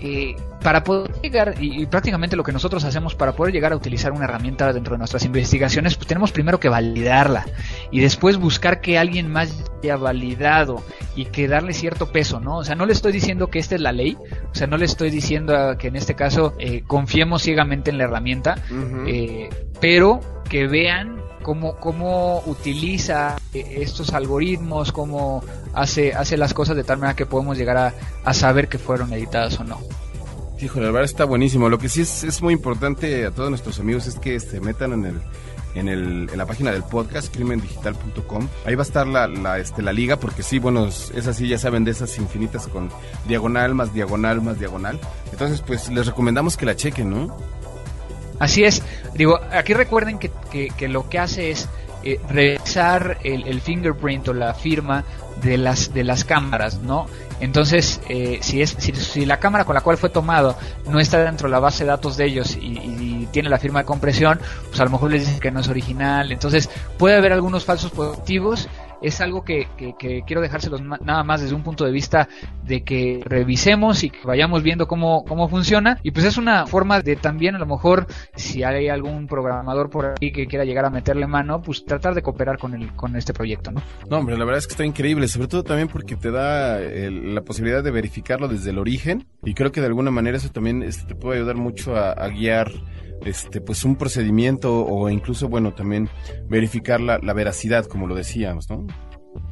eh, 0.00 0.36
para 0.62 0.84
poder 0.84 1.12
llegar, 1.20 1.54
y, 1.60 1.82
y 1.82 1.86
prácticamente 1.86 2.36
lo 2.36 2.44
que 2.44 2.52
nosotros 2.52 2.84
hacemos 2.84 3.16
para 3.16 3.32
poder 3.32 3.52
llegar 3.52 3.72
a 3.72 3.76
utilizar 3.76 4.12
una 4.12 4.24
herramienta 4.24 4.72
dentro 4.72 4.94
de 4.94 4.98
nuestras 4.98 5.24
investigaciones, 5.24 5.96
pues 5.96 6.06
tenemos 6.06 6.30
primero 6.30 6.60
que 6.60 6.68
validarla 6.68 7.44
y 7.90 8.00
después 8.00 8.36
buscar 8.36 8.80
que 8.80 8.98
alguien 8.98 9.30
más 9.30 9.54
haya 9.82 9.96
validado 9.96 10.82
y 11.14 11.26
que 11.26 11.48
darle 11.48 11.72
cierto 11.72 12.10
peso, 12.10 12.40
¿no? 12.40 12.58
O 12.58 12.64
sea, 12.64 12.74
no 12.74 12.86
le 12.86 12.92
estoy 12.92 13.12
diciendo 13.12 13.48
que 13.48 13.58
esta 13.58 13.74
es 13.74 13.80
la 13.80 13.92
ley, 13.92 14.16
o 14.50 14.54
sea, 14.54 14.66
no 14.66 14.76
le 14.76 14.84
estoy 14.84 15.10
diciendo 15.10 15.54
que 15.78 15.88
en 15.88 15.96
este 15.96 16.14
caso 16.14 16.54
eh, 16.58 16.82
confiemos 16.86 17.42
ciegamente 17.42 17.90
en 17.90 17.98
la 17.98 18.04
herramienta, 18.04 18.56
eh, 19.06 19.48
pero 19.80 20.20
que 20.48 20.66
vean 20.66 21.20
cómo, 21.42 21.76
cómo 21.76 22.42
utiliza 22.46 23.36
eh, 23.54 23.78
estos 23.80 24.12
algoritmos, 24.12 24.92
cómo 24.92 25.42
hace, 25.74 26.12
hace 26.12 26.36
las 26.36 26.54
cosas 26.54 26.76
de 26.76 26.84
tal 26.84 26.98
manera 26.98 27.16
que 27.16 27.26
podemos 27.26 27.56
llegar 27.56 27.76
a, 27.76 27.94
a 28.24 28.34
saber 28.34 28.68
que 28.68 28.78
fueron 28.78 29.12
editadas 29.12 29.58
o 29.60 29.64
no. 29.64 29.78
Híjole, 30.60 30.86
la 30.86 30.92
verdad 30.92 31.04
está 31.04 31.24
buenísimo. 31.24 31.68
Lo 31.68 31.78
que 31.78 31.88
sí 31.88 32.00
es, 32.00 32.24
es 32.24 32.42
muy 32.42 32.52
importante 32.52 33.24
a 33.24 33.30
todos 33.30 33.48
nuestros 33.48 33.78
amigos 33.78 34.08
es 34.08 34.18
que 34.18 34.40
se 34.40 34.60
metan 34.60 34.92
en 34.92 35.04
el 35.04 35.20
en, 35.78 35.88
el, 35.88 36.28
en 36.30 36.36
la 36.38 36.46
página 36.46 36.70
del 36.72 36.82
podcast, 36.82 37.32
crimendigital.com. 37.34 38.48
Ahí 38.66 38.74
va 38.74 38.82
a 38.82 38.86
estar 38.86 39.06
la, 39.06 39.26
la, 39.28 39.58
este, 39.58 39.82
la 39.82 39.92
liga, 39.92 40.16
porque 40.18 40.42
sí, 40.42 40.58
bueno, 40.58 40.86
es 40.86 41.26
así, 41.26 41.48
ya 41.48 41.58
saben, 41.58 41.84
de 41.84 41.90
esas 41.92 42.18
infinitas 42.18 42.66
con 42.68 42.90
diagonal, 43.26 43.74
más 43.74 43.92
diagonal, 43.94 44.40
más 44.42 44.58
diagonal. 44.58 44.98
Entonces, 45.32 45.62
pues 45.66 45.88
les 45.90 46.06
recomendamos 46.06 46.56
que 46.56 46.66
la 46.66 46.76
chequen, 46.76 47.10
¿no? 47.10 47.36
Así 48.38 48.64
es. 48.64 48.82
Digo, 49.14 49.38
aquí 49.52 49.74
recuerden 49.74 50.18
que, 50.18 50.30
que- 50.50 50.68
que 50.76 50.88
lo 50.88 51.08
que 51.08 51.18
hace 51.18 51.50
es 51.50 51.68
eh, 52.04 52.20
revisar 52.28 53.18
el, 53.24 53.46
el 53.48 53.60
fingerprint 53.60 54.28
o 54.28 54.32
la 54.34 54.54
firma 54.54 55.04
de 55.42 55.58
las 55.58 55.92
de 55.92 56.04
las 56.04 56.24
cámaras, 56.24 56.78
¿no? 56.80 57.06
Entonces, 57.40 58.00
eh, 58.08 58.38
si 58.42 58.62
es 58.62 58.74
si, 58.78 58.92
si 58.94 59.24
la 59.26 59.38
cámara 59.38 59.64
con 59.64 59.74
la 59.74 59.80
cual 59.80 59.96
fue 59.96 60.10
tomado 60.10 60.56
no 60.88 61.00
está 61.00 61.22
dentro 61.22 61.48
de 61.48 61.52
la 61.52 61.60
base 61.60 61.84
de 61.84 61.90
datos 61.90 62.16
de 62.16 62.26
ellos 62.26 62.56
y, 62.56 62.78
y 62.78 63.28
tiene 63.30 63.48
la 63.48 63.58
firma 63.58 63.80
de 63.80 63.84
compresión, 63.84 64.40
pues 64.68 64.80
a 64.80 64.84
lo 64.84 64.90
mejor 64.90 65.10
les 65.10 65.26
dicen 65.26 65.40
que 65.40 65.50
no 65.50 65.60
es 65.60 65.68
original. 65.68 66.32
Entonces, 66.32 66.68
puede 66.98 67.16
haber 67.16 67.32
algunos 67.32 67.64
falsos 67.64 67.90
positivos. 67.90 68.68
Es 69.00 69.20
algo 69.20 69.42
que, 69.44 69.66
que- 69.76 70.22
quiero 70.26 70.40
dejárselos 70.42 70.82
nada 70.82 71.22
más 71.22 71.40
desde 71.40 71.54
un 71.54 71.62
punto 71.62 71.84
de 71.84 71.92
vista 71.92 72.28
de 72.64 72.82
que 72.82 73.20
revisemos 73.24 74.02
y 74.04 74.10
que 74.10 74.18
vayamos 74.24 74.62
viendo 74.62 74.86
cómo, 74.86 75.24
cómo 75.24 75.48
funciona. 75.48 75.98
Y 76.02 76.10
pues 76.10 76.26
es 76.26 76.36
una 76.36 76.66
forma 76.66 77.00
de 77.00 77.16
también 77.16 77.54
a 77.54 77.58
lo 77.58 77.66
mejor 77.66 78.06
si 78.34 78.62
hay 78.62 78.88
algún 78.88 79.26
programador 79.26 79.90
por 79.90 80.14
ahí 80.20 80.32
que 80.32 80.46
quiera 80.46 80.64
llegar 80.64 80.84
a 80.84 80.90
meterle 80.90 81.26
mano, 81.26 81.62
pues 81.62 81.84
tratar 81.84 82.14
de 82.14 82.22
cooperar 82.22 82.58
con 82.58 82.74
el, 82.74 82.94
con 82.94 83.16
este 83.16 83.32
proyecto, 83.32 83.70
¿no? 83.70 83.82
No, 84.08 84.18
hombre, 84.18 84.36
la 84.36 84.44
verdad 84.44 84.58
es 84.58 84.66
que 84.66 84.72
está 84.72 84.84
increíble, 84.84 85.28
sobre 85.28 85.48
todo 85.48 85.62
también 85.62 85.88
porque 85.88 86.16
te 86.16 86.30
da 86.30 86.80
el- 86.80 87.34
la 87.34 87.42
posibilidad 87.42 87.82
de 87.82 87.90
verificarlo 87.90 88.48
desde 88.48 88.70
el 88.70 88.78
origen 88.78 89.26
y 89.44 89.54
creo 89.54 89.72
que 89.72 89.80
de 89.80 89.86
alguna 89.86 90.10
manera 90.10 90.36
eso 90.36 90.50
también 90.50 90.82
este, 90.82 91.06
te 91.06 91.14
puede 91.14 91.38
ayudar 91.38 91.56
mucho 91.56 91.96
a 91.96 92.28
guiar 92.28 92.70
este 93.24 93.60
pues 93.60 93.84
un 93.84 93.96
procedimiento 93.96 94.84
o 94.84 95.08
incluso 95.08 95.48
bueno 95.48 95.74
también 95.74 96.08
verificar 96.48 97.00
la, 97.00 97.18
la 97.18 97.32
veracidad 97.32 97.86
como 97.86 98.06
lo 98.06 98.14
decíamos, 98.14 98.68
¿no? 98.70 98.86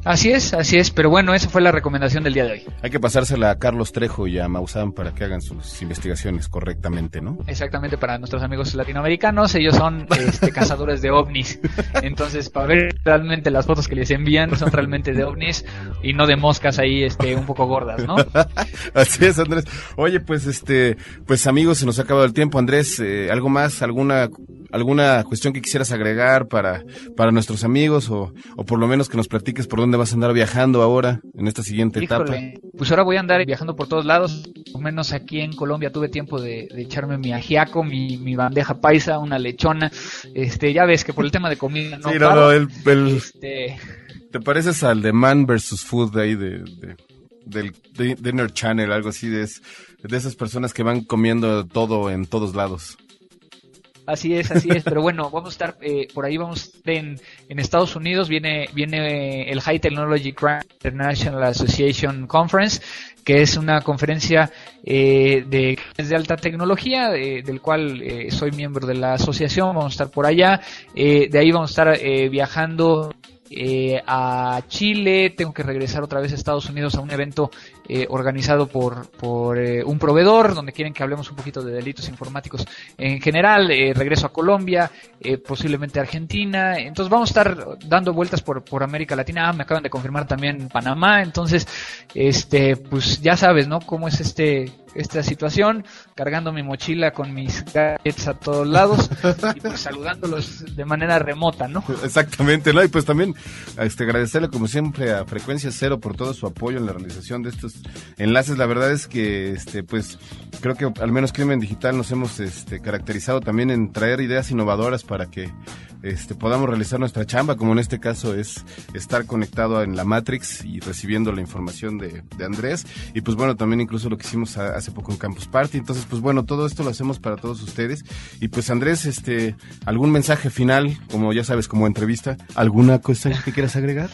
Así 0.04 0.30
es, 0.30 0.54
así 0.54 0.76
es, 0.76 0.92
pero 0.92 1.10
bueno, 1.10 1.34
esa 1.34 1.48
fue 1.48 1.60
la 1.60 1.72
recomendación 1.72 2.22
del 2.22 2.32
día 2.32 2.44
de 2.44 2.52
hoy. 2.52 2.62
Hay 2.80 2.90
que 2.90 3.00
pasársela 3.00 3.50
a 3.50 3.58
Carlos 3.58 3.90
Trejo 3.90 4.28
y 4.28 4.38
a 4.38 4.48
Maussan 4.48 4.92
para 4.92 5.12
que 5.12 5.24
hagan 5.24 5.42
sus 5.42 5.82
investigaciones 5.82 6.48
correctamente, 6.48 7.20
¿no? 7.20 7.38
Exactamente, 7.48 7.98
para 7.98 8.16
nuestros 8.16 8.40
amigos 8.44 8.72
latinoamericanos, 8.74 9.54
ellos 9.56 9.74
son 9.74 10.06
este, 10.16 10.52
cazadores 10.52 11.02
de 11.02 11.10
ovnis. 11.10 11.58
Entonces, 12.02 12.50
para 12.50 12.66
ver 12.66 12.96
realmente 13.04 13.50
las 13.50 13.66
fotos 13.66 13.88
que 13.88 13.96
les 13.96 14.10
envían, 14.12 14.56
son 14.56 14.70
realmente 14.70 15.12
de 15.12 15.24
ovnis 15.24 15.64
y 16.04 16.12
no 16.12 16.28
de 16.28 16.36
moscas 16.36 16.78
ahí 16.78 17.02
este, 17.02 17.34
un 17.34 17.44
poco 17.44 17.66
gordas, 17.66 18.06
¿no? 18.06 18.14
así 18.94 19.24
es, 19.24 19.38
Andrés. 19.40 19.64
Oye, 19.96 20.20
pues 20.20 20.46
este, 20.46 20.96
pues 21.26 21.48
amigos, 21.48 21.78
se 21.78 21.86
nos 21.86 21.98
ha 21.98 22.02
acabado 22.02 22.26
el 22.26 22.32
tiempo. 22.32 22.60
Andrés, 22.60 23.00
eh, 23.00 23.28
¿algo 23.32 23.48
más? 23.48 23.82
¿Alguna 23.82 24.28
alguna 24.72 25.24
cuestión 25.24 25.52
que 25.52 25.62
quisieras 25.62 25.92
agregar 25.92 26.48
para, 26.48 26.84
para 27.16 27.30
nuestros 27.30 27.64
amigos 27.64 28.10
o, 28.10 28.32
o 28.56 28.64
por 28.64 28.78
lo 28.78 28.86
menos 28.86 29.08
que 29.08 29.16
nos 29.16 29.28
platiques 29.28 29.66
por 29.66 29.80
dónde 29.80 29.96
vas 29.96 30.12
a 30.12 30.14
andar 30.14 30.32
viajando 30.32 30.82
ahora 30.82 31.20
en 31.34 31.46
esta 31.46 31.62
siguiente 31.62 32.02
etapa? 32.02 32.34
Pues 32.76 32.90
ahora 32.90 33.02
voy 33.02 33.16
a 33.16 33.20
andar 33.20 33.44
viajando 33.46 33.76
por 33.76 33.88
todos 33.88 34.04
lados, 34.04 34.42
por 34.72 34.82
menos 34.82 35.12
aquí 35.12 35.40
en 35.40 35.52
Colombia 35.54 35.90
tuve 35.90 36.08
tiempo 36.08 36.40
de, 36.40 36.68
echarme 36.76 37.18
mi 37.18 37.32
ajiaco, 37.32 37.82
mi, 37.82 38.16
mi, 38.16 38.36
bandeja 38.36 38.80
paisa, 38.80 39.18
una 39.18 39.38
lechona, 39.38 39.90
este, 40.34 40.72
ya 40.72 40.84
ves 40.84 41.04
que 41.04 41.12
por 41.12 41.24
el 41.24 41.30
tema 41.30 41.48
de 41.48 41.56
comida 41.56 41.98
no, 41.98 42.08
sí, 42.12 42.18
no, 42.18 42.50
el, 42.50 42.68
este... 43.16 43.78
te 44.30 44.40
pareces 44.40 44.82
al 44.82 45.02
de 45.02 45.12
Man 45.12 45.46
vs. 45.46 45.84
Food 45.84 46.12
de 46.14 46.22
ahí 46.22 46.34
de, 46.34 46.62
del 47.44 47.72
Dinner 47.96 48.52
Channel, 48.52 48.92
algo 48.92 49.08
así, 49.08 49.28
de, 49.28 49.48
de 50.02 50.16
esas 50.16 50.34
personas 50.34 50.74
que 50.74 50.82
van 50.82 51.04
comiendo 51.04 51.64
todo 51.66 52.10
en 52.10 52.26
todos 52.26 52.54
lados. 52.54 52.98
Así 54.06 54.34
es, 54.34 54.50
así 54.50 54.68
es. 54.70 54.84
Pero 54.84 55.02
bueno, 55.02 55.30
vamos 55.30 55.48
a 55.48 55.52
estar 55.52 55.76
eh, 55.80 56.06
por 56.14 56.24
ahí, 56.24 56.36
vamos 56.36 56.72
en, 56.84 57.20
en 57.48 57.58
Estados 57.58 57.96
Unidos. 57.96 58.28
Viene, 58.28 58.68
viene 58.72 59.50
el 59.50 59.60
High 59.60 59.80
Technology 59.80 60.32
Crime 60.32 60.60
International 60.72 61.42
Association 61.42 62.26
Conference, 62.26 62.80
que 63.24 63.42
es 63.42 63.56
una 63.56 63.80
conferencia 63.80 64.50
eh, 64.84 65.44
de, 65.48 65.78
de 65.96 66.16
alta 66.16 66.36
tecnología, 66.36 67.10
del 67.10 67.60
cual 67.60 68.00
eh, 68.00 68.30
soy 68.30 68.52
miembro 68.52 68.86
de 68.86 68.94
la 68.94 69.14
asociación. 69.14 69.68
Vamos 69.68 69.86
a 69.86 69.94
estar 69.94 70.10
por 70.10 70.26
allá. 70.26 70.60
de 70.94 71.38
ahí 71.38 71.50
vamos 71.50 71.76
a 71.76 71.82
estar 71.92 72.30
viajando 72.30 73.12
eh, 73.50 74.02
a 74.06 74.62
Chile, 74.68 75.30
tengo 75.30 75.52
que 75.52 75.62
regresar 75.62 76.02
otra 76.02 76.20
vez 76.20 76.32
a 76.32 76.34
Estados 76.34 76.68
Unidos 76.68 76.94
a 76.94 77.00
un 77.00 77.10
evento 77.10 77.50
eh, 77.88 78.06
organizado 78.08 78.66
por, 78.66 79.08
por 79.10 79.58
eh, 79.58 79.84
un 79.84 79.98
proveedor, 79.98 80.54
donde 80.54 80.72
quieren 80.72 80.92
que 80.92 81.02
hablemos 81.02 81.30
un 81.30 81.36
poquito 81.36 81.62
de 81.62 81.72
delitos 81.72 82.08
informáticos 82.08 82.66
en 82.98 83.20
general, 83.20 83.68
regreso 83.68 84.26
a 84.26 84.32
Colombia, 84.32 84.90
posiblemente 85.46 85.98
a 85.98 86.02
Argentina, 86.02 86.76
entonces 86.78 87.10
vamos 87.10 87.30
a 87.30 87.32
estar 87.32 87.78
dando 87.86 88.12
vueltas 88.12 88.42
por, 88.42 88.64
por 88.64 88.82
América 88.82 89.16
Latina, 89.16 89.48
ah, 89.48 89.52
me 89.52 89.62
acaban 89.62 89.82
de 89.82 89.90
confirmar 89.90 90.26
también 90.26 90.68
Panamá, 90.68 91.22
entonces, 91.22 91.66
este, 92.14 92.76
pues 92.76 93.20
ya 93.20 93.36
sabes, 93.36 93.68
¿no? 93.68 93.80
Cómo 93.80 94.08
es 94.08 94.20
este 94.20 94.72
esta 94.96 95.22
situación, 95.22 95.84
cargando 96.14 96.52
mi 96.52 96.62
mochila 96.62 97.12
con 97.12 97.34
mis 97.34 97.64
gadgets 97.72 98.28
a 98.28 98.34
todos 98.34 98.66
lados 98.66 99.10
y 99.54 99.60
pues 99.60 99.80
saludándolos 99.80 100.76
de 100.76 100.84
manera 100.84 101.18
remota, 101.18 101.68
¿no? 101.68 101.84
Exactamente, 102.04 102.72
¿no? 102.72 102.82
Y 102.82 102.88
pues 102.88 103.04
también 103.04 103.34
este, 103.78 104.04
agradecerle 104.04 104.48
como 104.48 104.68
siempre 104.68 105.12
a 105.12 105.24
Frecuencia 105.24 105.70
Cero 105.70 106.00
por 106.00 106.16
todo 106.16 106.34
su 106.34 106.46
apoyo 106.46 106.78
en 106.78 106.86
la 106.86 106.92
realización 106.92 107.42
de 107.42 107.50
estos 107.50 107.74
enlaces. 108.18 108.58
La 108.58 108.66
verdad 108.66 108.90
es 108.90 109.06
que 109.06 109.52
este 109.52 109.82
pues 109.82 110.18
creo 110.60 110.74
que 110.74 110.92
al 111.00 111.12
menos 111.12 111.32
Crimen 111.32 111.60
Digital 111.60 111.96
nos 111.96 112.10
hemos 112.10 112.40
este, 112.40 112.80
caracterizado 112.80 113.40
también 113.40 113.70
en 113.70 113.92
traer 113.92 114.20
ideas 114.20 114.50
innovadoras 114.50 115.04
para 115.04 115.26
que 115.26 115.50
este, 116.02 116.34
podamos 116.34 116.68
realizar 116.68 117.00
nuestra 117.00 117.26
chamba, 117.26 117.56
como 117.56 117.72
en 117.72 117.78
este 117.78 117.98
caso 117.98 118.34
es 118.34 118.64
estar 118.94 119.26
conectado 119.26 119.82
en 119.82 119.96
la 119.96 120.04
Matrix 120.04 120.64
y 120.64 120.80
recibiendo 120.80 121.32
la 121.32 121.40
información 121.40 121.98
de, 121.98 122.22
Andrés. 122.44 122.86
Y 123.14 123.22
pues 123.22 123.36
bueno, 123.36 123.56
también 123.56 123.80
incluso 123.80 124.08
lo 124.08 124.16
que 124.16 124.26
hicimos 124.26 124.56
hace 124.56 124.85
poco 124.90 125.12
en 125.12 125.18
Campus 125.18 125.46
Party. 125.46 125.78
Entonces, 125.78 126.06
pues 126.08 126.20
bueno, 126.22 126.44
todo 126.44 126.66
esto 126.66 126.82
lo 126.82 126.90
hacemos 126.90 127.18
para 127.18 127.36
todos 127.36 127.62
ustedes. 127.62 128.04
Y 128.40 128.48
pues 128.48 128.70
Andrés, 128.70 129.06
este, 129.06 129.56
algún 129.84 130.10
mensaje 130.10 130.50
final, 130.50 130.96
como 131.10 131.32
ya 131.32 131.44
sabes, 131.44 131.68
como 131.68 131.86
entrevista, 131.86 132.36
¿alguna 132.54 133.00
cosa 133.00 133.30
que 133.44 133.52
quieras 133.52 133.76
agregar? 133.76 134.10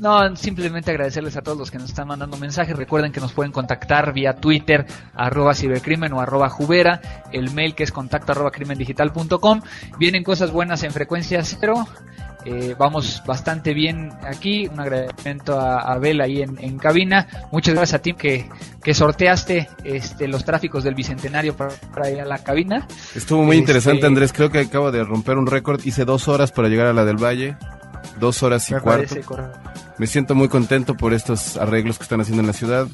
No, 0.00 0.36
simplemente 0.36 0.92
agradecerles 0.92 1.36
a 1.36 1.42
todos 1.42 1.58
los 1.58 1.70
que 1.70 1.78
nos 1.78 1.90
están 1.90 2.06
mandando 2.06 2.36
mensajes. 2.36 2.76
Recuerden 2.76 3.10
que 3.10 3.20
nos 3.20 3.32
pueden 3.32 3.50
contactar 3.50 4.12
vía 4.12 4.34
Twitter, 4.34 4.86
arroba 5.14 5.54
cibercrimen 5.54 6.12
o 6.12 6.20
arroba 6.20 6.48
jubera, 6.48 7.00
el 7.32 7.50
mail 7.50 7.74
que 7.74 7.82
es 7.82 7.90
contacto 7.90 8.32
arroba 8.32 8.52
crimendigital.com. 8.52 9.60
Vienen 9.98 10.22
cosas 10.22 10.52
buenas 10.52 10.84
en 10.84 10.92
frecuencia 10.92 11.42
cero. 11.42 11.86
Eh, 12.50 12.74
vamos 12.78 13.22
bastante 13.26 13.74
bien 13.74 14.10
aquí. 14.26 14.66
Un 14.68 14.80
agradecimiento 14.80 15.60
a 15.60 15.80
Abel 15.80 16.22
ahí 16.22 16.40
en, 16.40 16.78
cabina. 16.78 17.28
Muchas 17.52 17.74
gracias 17.74 18.00
a 18.00 18.02
ti 18.02 18.14
que, 18.14 18.48
que 18.82 18.94
sorteaste 18.94 19.68
este, 19.84 20.28
los 20.28 20.46
tráficos 20.46 20.82
del 20.82 20.94
Bicentenario 20.94 21.54
para, 21.54 22.10
ir 22.10 22.20
a 22.20 22.24
la 22.24 22.38
cabina. 22.38 22.86
Estuvo 23.14 23.42
muy 23.42 23.58
interesante, 23.58 23.98
este, 23.98 24.06
Andrés. 24.06 24.32
Creo 24.32 24.50
que 24.50 24.60
acabo 24.60 24.90
de 24.90 25.04
romper 25.04 25.36
un 25.36 25.46
récord. 25.46 25.84
Hice 25.84 26.06
dos 26.06 26.26
horas 26.26 26.50
para 26.50 26.68
llegar 26.68 26.86
a 26.86 26.94
la 26.94 27.04
del 27.04 27.22
Valle 27.22 27.56
dos 28.18 28.42
horas 28.42 28.70
y 28.70 28.74
cuarto. 28.74 29.16
Me 29.98 30.06
siento 30.06 30.34
muy 30.34 30.48
contento 30.48 30.96
por 30.96 31.12
estos 31.12 31.56
arreglos 31.56 31.98
que 31.98 32.04
están 32.04 32.20
haciendo 32.20 32.40
en 32.40 32.46
la 32.46 32.52
ciudad. 32.52 32.86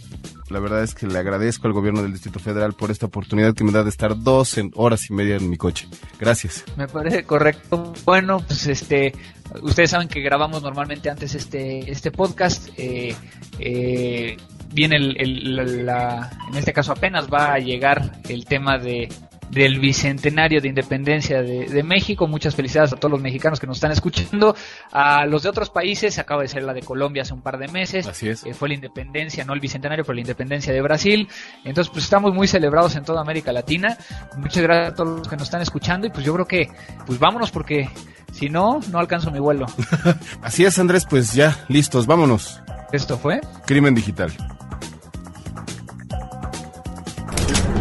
La 0.51 0.61
verdad 0.61 0.83
es 0.83 0.95
que 0.95 1.07
le 1.07 1.19
agradezco 1.19 1.67
al 1.67 1.73
gobierno 1.73 2.03
del 2.03 2.13
Distrito 2.13 2.39
Federal 2.39 2.75
por 2.75 2.91
esta 2.91 3.07
oportunidad 3.07 3.55
que 3.55 3.65
me 3.65 3.73
da 3.73 3.83
de 3.83 3.91
estar 3.91 4.19
dos 4.19 4.57
horas 4.75 5.09
y 5.09 5.15
media 5.15 5.37
en 5.37 5.49
mi 5.49 5.57
coche. 5.57 5.89
Gracias. 6.21 6.65
Me 6.77 6.87
parece 6.87 7.25
correcto. 7.25 7.93
Bueno, 8.05 8.39
pues 8.47 8.67
este, 8.67 9.15
ustedes 9.63 9.91
saben 9.91 10.09
que 10.09 10.21
grabamos 10.21 10.63
normalmente 10.63 11.11
antes 11.11 11.35
este 11.35 11.91
este 11.91 12.11
podcast. 12.11 12.69
Eh, 12.77 13.15
eh, 13.59 14.37
viene 14.73 14.97
el, 14.97 15.87
la, 15.87 16.31
en 16.51 16.57
este 16.57 16.73
caso 16.73 16.93
apenas 16.93 17.33
va 17.33 17.55
a 17.55 17.59
llegar 17.59 18.21
el 18.29 18.45
tema 18.45 18.77
de 18.77 19.09
del 19.55 19.79
bicentenario 19.79 20.61
de 20.61 20.69
independencia 20.69 21.43
de, 21.43 21.83
México. 21.83 22.27
Muchas 22.27 22.55
felicidades 22.55 22.93
a 22.93 22.97
todos 22.97 23.13
los 23.13 23.21
mexicanos 23.21 23.61
que 23.61 23.67
nos 23.67 23.77
están 23.77 23.93
escuchando. 23.93 24.55
A 24.93 25.27
los 25.27 25.45
de 25.45 25.49
otros 25.49 25.71
países, 25.71 26.19
acaba 26.19 26.43
de 26.43 26.49
ser 26.49 26.63
la 26.63 26.75
de 26.75 26.83
Colombia 26.83 27.23
hace 27.23 27.35
un 27.35 27.43
par 27.43 27.59
de 27.59 27.69
meses. 27.69 28.07
Así 28.07 28.29
es. 28.29 28.45
Eh, 28.45 28.55
fue 28.55 28.69
la 28.69 28.75
independencia, 28.75 29.45
no 29.45 29.55
el 29.55 29.61
bicentenario, 29.61 30.05
pero 30.05 30.15
la 30.15 30.21
independencia 30.21 30.73
de 30.73 30.83
Brasil. 30.83 31.29
Entonces, 31.65 31.91
pues 31.93 32.05
estamos 32.05 32.35
muy 32.35 32.49
celebrados 32.49 32.97
en 32.97 33.05
toda 33.05 33.21
América 33.21 33.53
Latina. 33.53 33.97
Muchas 34.37 34.63
gracias 34.63 34.93
a 34.93 34.95
todos 34.95 35.19
los 35.19 35.29
que 35.29 35.37
nos 35.37 35.45
están 35.45 35.63
escuchando 35.63 36.07
y 36.07 36.11
pues 36.11 36.25
yo 36.25 36.35
creo 36.35 36.47
que, 36.47 36.69
pues 37.07 37.19
vámonos 37.19 37.51
porque 37.51 37.89
si 38.33 38.49
no, 38.49 38.81
no 38.91 38.99
alcanzo 38.99 39.31
mi 39.31 39.39
vuelo. 39.39 39.67
Así 40.43 40.65
es, 40.65 40.79
Andrés, 40.79 41.07
pues 41.09 41.33
ya, 41.33 41.65
listos, 41.69 42.07
vámonos. 42.07 42.61
Esto 42.93 43.19
fue 43.19 43.41
Crimen 43.67 43.95
Digital. 43.95 44.33